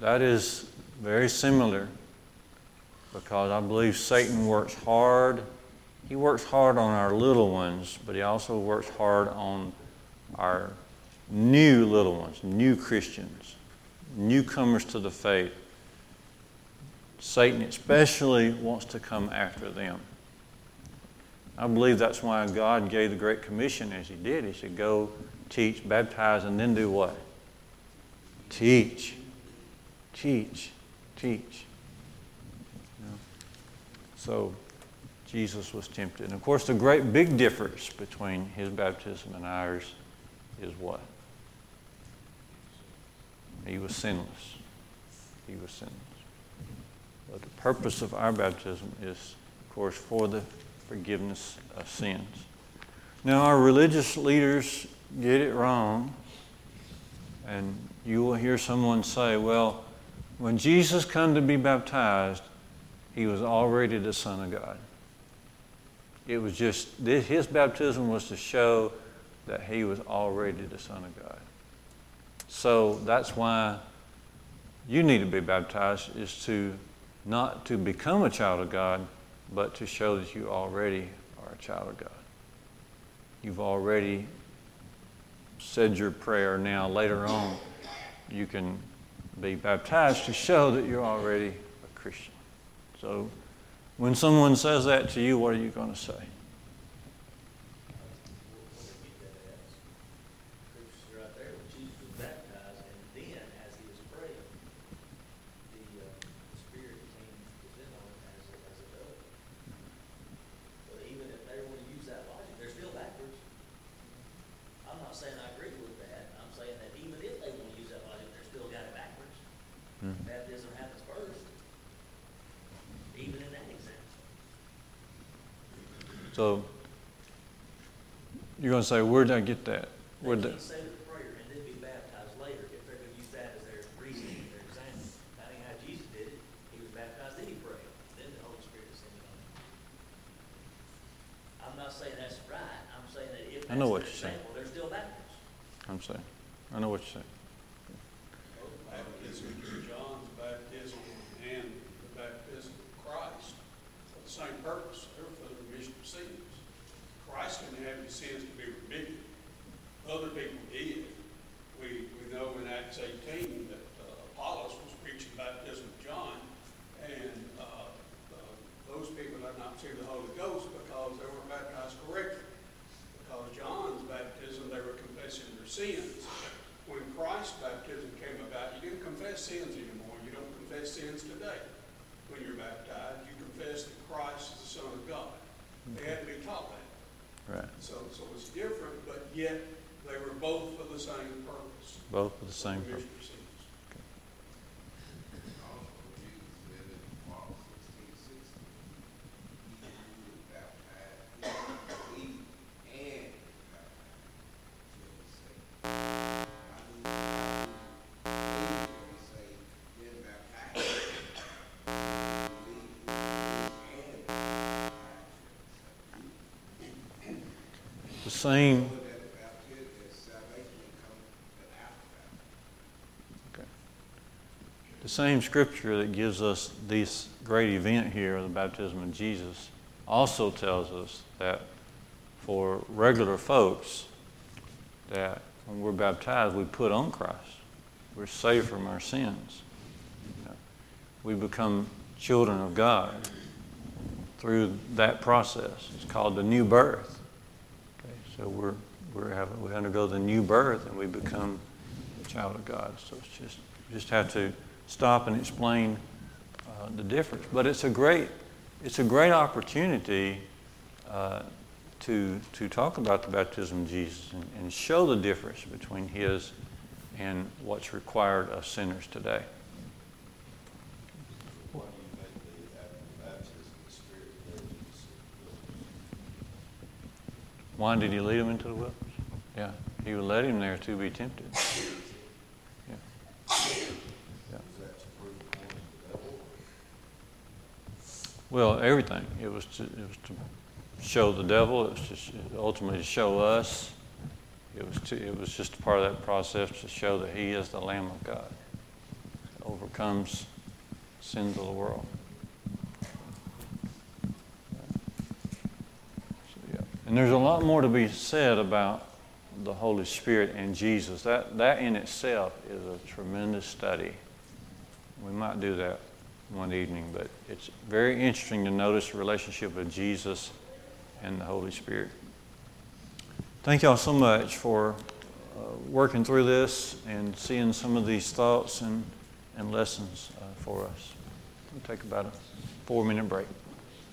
That 0.00 0.20
is 0.20 0.66
very 1.00 1.28
similar 1.28 1.88
because 3.12 3.50
I 3.50 3.60
believe 3.60 3.96
Satan 3.96 4.46
works 4.46 4.74
hard. 4.84 5.42
He 6.08 6.16
works 6.16 6.44
hard 6.44 6.78
on 6.78 6.90
our 6.92 7.12
little 7.12 7.50
ones, 7.50 7.98
but 8.04 8.14
he 8.14 8.22
also 8.22 8.58
works 8.58 8.88
hard 8.90 9.28
on 9.28 9.72
our 10.36 10.70
new 11.28 11.86
little 11.86 12.16
ones, 12.16 12.42
new 12.42 12.76
Christians, 12.76 13.56
newcomers 14.16 14.84
to 14.86 14.98
the 14.98 15.10
faith. 15.10 15.52
Satan 17.18 17.62
especially 17.62 18.52
wants 18.52 18.84
to 18.86 19.00
come 19.00 19.30
after 19.30 19.70
them. 19.70 20.00
I 21.58 21.66
believe 21.66 21.98
that's 21.98 22.22
why 22.22 22.46
God 22.46 22.90
gave 22.90 23.10
the 23.10 23.16
Great 23.16 23.42
Commission 23.42 23.92
as 23.92 24.08
He 24.08 24.14
did. 24.14 24.44
He 24.44 24.52
said, 24.52 24.76
Go, 24.76 25.10
teach, 25.48 25.86
baptize, 25.88 26.44
and 26.44 26.60
then 26.60 26.74
do 26.74 26.90
what? 26.90 27.16
Teach. 28.50 29.14
Teach. 30.12 30.70
Teach. 31.16 31.64
So, 34.16 34.54
Jesus 35.26 35.72
was 35.72 35.88
tempted. 35.88 36.24
And 36.24 36.32
of 36.32 36.42
course, 36.42 36.66
the 36.66 36.74
great 36.74 37.12
big 37.12 37.36
difference 37.36 37.90
between 37.90 38.46
His 38.50 38.68
baptism 38.68 39.34
and 39.34 39.44
ours 39.44 39.94
is 40.60 40.72
what? 40.80 41.00
He 43.66 43.78
was 43.78 43.94
sinless. 43.94 44.56
He 45.46 45.54
was 45.56 45.70
sinless. 45.70 45.94
But 47.30 47.42
the 47.42 47.48
purpose 47.48 48.02
of 48.02 48.14
our 48.14 48.32
baptism 48.32 48.92
is, 49.02 49.34
of 49.68 49.74
course, 49.74 49.96
for 49.96 50.28
the 50.28 50.42
forgiveness 50.88 51.56
of 51.76 51.88
sins. 51.88 52.44
Now, 53.24 53.42
our 53.42 53.58
religious 53.58 54.16
leaders 54.16 54.86
get 55.20 55.40
it 55.40 55.52
wrong, 55.52 56.14
and 57.46 57.76
you 58.04 58.22
will 58.22 58.34
hear 58.34 58.56
someone 58.56 59.02
say, 59.02 59.36
well, 59.36 59.84
when 60.38 60.58
Jesus 60.58 61.04
come 61.04 61.34
to 61.34 61.40
be 61.40 61.56
baptized, 61.56 62.42
he 63.14 63.26
was 63.26 63.42
already 63.42 63.98
the 63.98 64.12
Son 64.12 64.42
of 64.42 64.50
God. 64.50 64.76
It 66.26 66.38
was 66.38 66.56
just, 66.56 66.88
his 66.98 67.46
baptism 67.46 68.08
was 68.08 68.28
to 68.28 68.36
show 68.36 68.92
that 69.46 69.62
he 69.62 69.84
was 69.84 70.00
already 70.00 70.62
the 70.62 70.78
Son 70.78 71.04
of 71.04 71.22
God. 71.22 71.38
So 72.48 72.96
that's 73.04 73.36
why 73.36 73.78
you 74.88 75.02
need 75.02 75.18
to 75.18 75.26
be 75.26 75.40
baptized, 75.40 76.16
is 76.16 76.44
to 76.44 76.74
not 77.24 77.64
to 77.66 77.78
become 77.78 78.22
a 78.22 78.30
child 78.30 78.60
of 78.60 78.70
God, 78.70 79.06
but 79.52 79.74
to 79.76 79.86
show 79.86 80.18
that 80.18 80.34
you 80.34 80.48
already 80.48 81.08
are 81.42 81.52
a 81.52 81.62
child 81.62 81.88
of 81.88 81.98
God. 81.98 82.10
You've 83.42 83.60
already 83.60 84.26
said 85.58 85.96
your 85.96 86.10
prayer. 86.10 86.58
Now, 86.58 86.88
later 86.88 87.26
on, 87.26 87.56
you 88.30 88.46
can 88.46 88.78
be 89.40 89.54
baptized 89.54 90.24
to 90.26 90.32
show 90.32 90.70
that 90.72 90.86
you're 90.86 91.04
already 91.04 91.48
a 91.48 91.98
Christian. 91.98 92.32
So, 93.00 93.28
when 93.98 94.14
someone 94.14 94.56
says 94.56 94.84
that 94.86 95.10
to 95.10 95.20
you, 95.20 95.38
what 95.38 95.54
are 95.54 95.58
you 95.58 95.68
going 95.70 95.92
to 95.92 95.98
say? 95.98 96.14
Scriptures 100.72 101.12
right 101.16 101.32
there, 101.36 101.52
when 101.52 101.68
Jesus 101.72 101.96
was 102.00 102.12
baptized, 102.16 102.80
and 102.88 102.96
then 103.12 103.44
as 103.64 103.72
he 103.76 103.84
was 103.88 104.00
praying, 104.12 104.46
the, 105.72 105.84
uh, 106.00 106.08
the 106.16 106.58
Spirit 106.60 106.96
came 107.16 107.36
within 107.60 107.88
on 107.92 108.04
him 108.08 108.20
as 108.36 108.44
a, 108.48 108.56
as 108.72 108.76
a 108.80 108.86
dove. 108.96 109.20
But 110.92 111.04
even 111.08 111.28
if 111.28 111.40
they 111.44 111.60
want 111.68 111.80
to 111.80 111.88
use 111.92 112.08
that 112.08 112.24
logic, 112.32 112.52
they're 112.56 112.72
still 112.72 112.92
backwards. 112.96 113.36
I'm 114.88 115.00
not 115.00 115.12
saying 115.16 115.36
I 115.36 115.52
agree 115.56 115.76
with 115.76 115.96
that, 116.04 116.32
I'm 116.40 116.52
saying 116.56 116.76
that 116.80 116.92
even 116.96 117.20
if 117.20 117.36
they 117.40 117.52
want 117.56 117.68
to 117.72 117.76
use 117.80 117.92
that 117.92 118.04
logic, 118.08 118.28
they're 118.32 118.48
still 118.48 118.68
got 118.72 118.84
it 118.88 118.94
backwards. 118.96 119.36
Hmm. 120.04 120.16
Baptism 120.28 120.72
happens 120.76 121.00
first, 121.08 121.44
even 123.16 123.40
in 123.40 123.50
that 123.52 123.68
example. 123.72 124.12
So, 126.36 126.64
you're 128.60 128.64
going 128.64 128.64
to 128.64 128.64
say, 128.64 128.64
where 128.64 128.64
did 128.64 128.64
I 128.64 128.64
get 128.64 128.64
that? 128.64 128.64
They 128.64 128.64
Where'd 128.64 128.64
that? 128.64 128.64
can't 128.64 128.64
say 128.64 128.64
the 128.64 128.64
prayer 128.64 128.64
and 128.64 128.64
then 128.64 128.64
be 128.64 128.64
baptized 128.64 128.64
later 128.64 128.64
if 128.64 128.64
they're 128.64 128.64
gonna 128.64 128.64
use 128.64 128.64
that 128.64 128.64
as 128.64 128.64
their 128.64 128.64
reasoning, 128.64 128.64
their 128.64 128.64
example. 128.64 128.64
That 128.64 128.64
ain't 128.64 128.64
how 128.64 128.64
Jesus 128.64 128.64
did 128.64 128.64
it. 128.64 128.64
He 128.64 128.64
was 128.64 128.64
baptized, 128.64 128.64
then 128.64 128.64
he 128.64 128.64
prayed, 128.64 128.64
then 128.64 128.64
the 128.64 128.64
Holy 128.64 128.64
Spirit 128.64 128.64
descended 128.64 128.64
on 128.64 128.64
him. 128.64 128.64
I'm 141.64 141.76
not 141.76 141.92
saying 141.92 142.12
that's 142.18 142.40
right, 142.50 142.60
I'm 142.92 143.04
saying 143.12 143.28
that 143.32 143.44
if 143.52 143.70
I 143.70 143.74
know 143.76 143.88
what 143.88 144.02
you're 144.02 144.12
saying. 144.12 144.34
example, 144.34 144.54
they're 144.54 144.66
still 144.66 144.88
backwards. 144.88 145.32
I'm 145.88 146.00
saying. 146.00 146.24
I 146.74 146.80
know 146.80 146.88
what 146.88 147.00
you're 147.00 147.22
saying. 147.22 147.32
Baptism, 148.90 149.60
John's 149.88 150.28
baptism 150.40 150.98
and 151.44 151.68
the 151.68 152.10
baptism 152.16 152.72
of 152.72 153.04
Christ 153.04 153.54
for 154.08 154.20
the 154.24 154.30
same 154.30 154.56
purpose, 154.64 155.06
they're 155.16 155.28
for 155.36 155.52
the 155.52 155.60
remission 155.68 155.92
of 156.00 156.06
sins. 156.06 156.44
Christ 157.28 157.60
didn't 157.68 157.84
have 157.84 158.04
his 158.04 158.14
sins 158.14 158.40
to 158.40 158.48
be 158.55 158.55
remitted. 158.55 158.55
Other 160.06 160.28
people 160.28 160.62
did. 160.70 161.04
We, 161.82 162.06
we 162.14 162.24
know 162.32 162.54
in 162.62 162.70
Acts 162.70 162.98
eighteen 163.02 163.68
that 163.68 163.86
uh, 164.00 164.30
Apollos 164.32 164.78
was 164.86 164.94
preaching 165.02 165.34
baptism 165.36 165.90
of 165.90 165.98
John, 166.06 166.38
and, 167.02 167.42
uh, 167.58 167.90
uh, 168.30 168.38
those 168.86 169.10
people 169.18 169.42
had 169.42 169.58
not 169.58 169.74
received 169.74 169.98
the 170.00 170.06
Holy 170.06 170.30
Ghost 170.38 170.70
because 170.72 171.18
they 171.18 171.26
weren't 171.26 171.50
baptized 171.50 171.98
correctly. 172.06 172.46
Because 173.18 173.50
John's 173.58 174.02
baptism, 174.06 174.70
they 174.70 174.78
were 174.78 174.94
confessing 174.94 175.50
their 175.58 175.66
sins. 175.66 176.22
When 176.86 177.02
Christ's 177.18 177.58
baptism 177.58 178.14
came 178.22 178.38
about, 178.46 178.78
you 178.78 178.88
didn't 178.88 179.02
confess 179.02 179.42
sins 179.42 179.74
anymore. 179.74 180.14
You 180.22 180.30
don't 180.30 180.52
confess 180.62 180.94
sins 180.94 181.26
today. 181.26 181.58
When 182.30 182.46
you're 182.46 182.54
baptized, 182.54 183.26
you 183.26 183.34
confess 183.42 183.90
that 183.90 183.98
Christ 184.06 184.54
is 184.54 184.58
the 184.62 184.70
Son 184.80 184.90
of 184.94 185.02
God. 185.10 185.34
They 185.98 186.06
had 186.06 186.22
to 186.22 186.26
be 186.30 186.38
taught 186.46 186.70
that. 186.70 186.86
Right. 187.58 187.70
So, 187.80 187.94
so 188.14 188.22
it's 188.34 188.48
different, 188.50 189.02
but 189.06 189.26
yet 189.34 189.60
they 190.06 190.18
were 190.18 190.34
both 190.40 190.76
for 190.76 190.92
the 190.92 190.98
same 190.98 191.44
purpose. 191.46 191.98
Both 192.10 192.38
for 192.38 192.44
the 192.44 192.52
same 192.52 192.82
purpose. 192.82 193.30
Remission 218.46 218.95
same 225.16 225.40
scripture 225.40 225.96
that 225.96 226.12
gives 226.12 226.42
us 226.42 226.70
this 226.86 227.28
great 227.42 227.70
event 227.70 228.12
here, 228.12 228.42
the 228.42 228.48
baptism 228.48 229.02
of 229.02 229.14
Jesus, 229.14 229.70
also 230.06 230.50
tells 230.50 230.92
us 230.92 231.22
that 231.38 231.62
for 232.42 232.84
regular 232.90 233.38
folks, 233.38 234.04
that 235.08 235.40
when 235.64 235.80
we're 235.80 235.90
baptized, 235.90 236.54
we 236.54 236.64
put 236.64 236.92
on 236.92 237.10
Christ. 237.10 237.38
We're 238.14 238.26
saved 238.26 238.68
from 238.68 238.86
our 238.86 239.00
sins. 239.00 239.62
We 241.24 241.32
become 241.32 241.86
children 242.18 242.60
of 242.60 242.74
God 242.74 243.14
through 244.36 244.78
that 244.96 245.22
process. 245.22 245.90
It's 245.94 246.04
called 246.04 246.36
the 246.36 246.42
new 246.42 246.64
birth. 246.66 247.20
Okay, 248.00 248.14
so 248.36 248.50
we're, 248.50 248.74
we're 249.14 249.32
having, 249.32 249.62
we 249.62 249.72
undergo 249.72 250.06
the 250.06 250.18
new 250.18 250.42
birth 250.42 250.86
and 250.86 250.98
we 250.98 251.06
become 251.06 251.58
a 252.22 252.28
child 252.28 252.54
of 252.54 252.66
God. 252.66 252.92
So 253.00 253.16
it's 253.16 253.38
just, 253.38 253.58
just 253.90 254.10
have 254.10 254.30
to 254.34 254.52
stop 254.86 255.26
and 255.26 255.36
explain 255.38 255.96
uh, 256.66 256.88
the 256.96 257.02
difference. 257.02 257.44
But 257.52 257.66
it's 257.66 257.84
a 257.84 257.90
great, 257.90 258.28
it's 258.84 258.98
a 258.98 259.04
great 259.04 259.32
opportunity 259.32 260.40
uh, 261.10 261.42
to, 262.00 262.40
to 262.52 262.68
talk 262.68 262.98
about 262.98 263.22
the 263.22 263.30
baptism 263.30 263.82
of 263.82 263.88
Jesus 263.88 264.32
and, 264.32 264.44
and 264.58 264.72
show 264.72 265.06
the 265.06 265.16
difference 265.16 265.64
between 265.64 266.08
his 266.08 266.52
and 267.18 267.50
what's 267.62 267.94
required 267.94 268.50
of 268.50 268.66
sinners 268.66 269.06
today. 269.06 269.42
Why 271.72 271.82
do 271.82 271.88
you 271.96 272.08
think 272.20 272.44
the 272.44 272.78
after 272.78 272.98
baptism, 273.24 273.72
the 273.86 273.92
Spirit 273.92 274.28
led 274.52 274.60
Jesus 274.68 275.06
into 275.08 275.44
the 275.44 275.50
wilderness? 275.50 275.96
Why 277.78 277.96
did 277.96 278.12
he 278.12 278.20
lead 278.20 278.40
him 278.40 278.50
into 278.50 278.68
the 278.68 278.74
wilderness? 278.74 279.14
Yeah, 279.56 279.70
he 280.04 280.14
would 280.14 280.24
let 280.24 280.44
him 280.44 280.60
there 280.60 280.76
to 280.76 280.96
be 280.96 281.08
tempted. 281.08 281.46
Yeah. 281.54 282.98
Was 283.48 284.76
that 284.78 284.98
to 285.00 285.06
prove 285.18 285.38
the 285.38 285.44
point 285.56 285.72
of 285.72 285.78
the 285.78 286.12
devil? 286.12 286.34
Well, 288.50 288.78
everything. 288.78 289.26
It 289.42 289.48
was 289.48 289.64
to, 289.76 289.82
it 289.82 290.08
was 290.08 290.16
to 290.26 290.34
show 291.02 291.32
the 291.32 291.42
devil. 291.42 291.86
It 291.86 291.92
was 291.92 292.08
just 292.08 292.32
ultimately 292.56 292.98
to 292.98 293.04
show 293.04 293.40
us. 293.40 293.92
It 294.76 294.86
was 294.86 295.00
to, 295.08 295.16
it 295.16 295.38
was 295.38 295.54
just 295.54 295.80
part 295.82 295.98
of 295.98 296.12
that 296.12 296.24
process 296.24 296.70
to 296.80 296.88
show 296.88 297.18
that 297.18 297.30
he 297.30 297.50
is 297.50 297.70
the 297.70 297.80
Lamb 297.80 298.06
of 298.06 298.22
God. 298.22 298.46
Overcomes 299.64 300.46
sins 301.20 301.56
of 301.58 301.66
the 301.66 301.72
world. 301.72 302.06
And 307.06 307.16
there's 307.16 307.30
a 307.30 307.38
lot 307.38 307.62
more 307.62 307.82
to 307.82 307.88
be 307.88 308.08
said 308.08 308.58
about 308.58 309.06
the 309.62 309.72
Holy 309.72 310.04
Spirit 310.04 310.54
and 310.56 310.74
Jesus. 310.74 311.22
That, 311.22 311.56
that 311.56 311.78
in 311.78 311.96
itself 311.96 312.52
is 312.68 312.84
a 312.84 312.98
tremendous 313.06 313.64
study. 313.64 314.12
We 315.24 315.30
might 315.30 315.60
do 315.60 315.76
that 315.76 316.00
one 316.50 316.72
evening, 316.72 317.10
but 317.12 317.28
it's 317.48 317.70
very 317.88 318.20
interesting 318.22 318.64
to 318.64 318.70
notice 318.70 319.10
the 319.10 319.18
relationship 319.18 319.76
of 319.76 319.90
Jesus 319.90 320.50
and 321.22 321.40
the 321.40 321.44
Holy 321.44 321.70
Spirit. 321.70 322.10
Thank 323.62 323.82
y'all 323.82 323.96
so 323.96 324.12
much 324.12 324.56
for 324.56 324.94
uh, 325.56 325.60
working 325.88 326.24
through 326.24 326.44
this 326.44 326.96
and 327.08 327.36
seeing 327.36 327.72
some 327.72 327.96
of 327.96 328.06
these 328.06 328.30
thoughts 328.32 328.80
and, 328.80 329.04
and 329.56 329.72
lessons 329.72 330.30
uh, 330.40 330.44
for 330.58 330.84
us. 330.84 331.12
We'll 331.72 331.82
take 331.96 332.04
about 332.04 332.26
a 332.26 332.32
four 332.86 333.04
minute 333.04 333.28
break. 333.28 333.46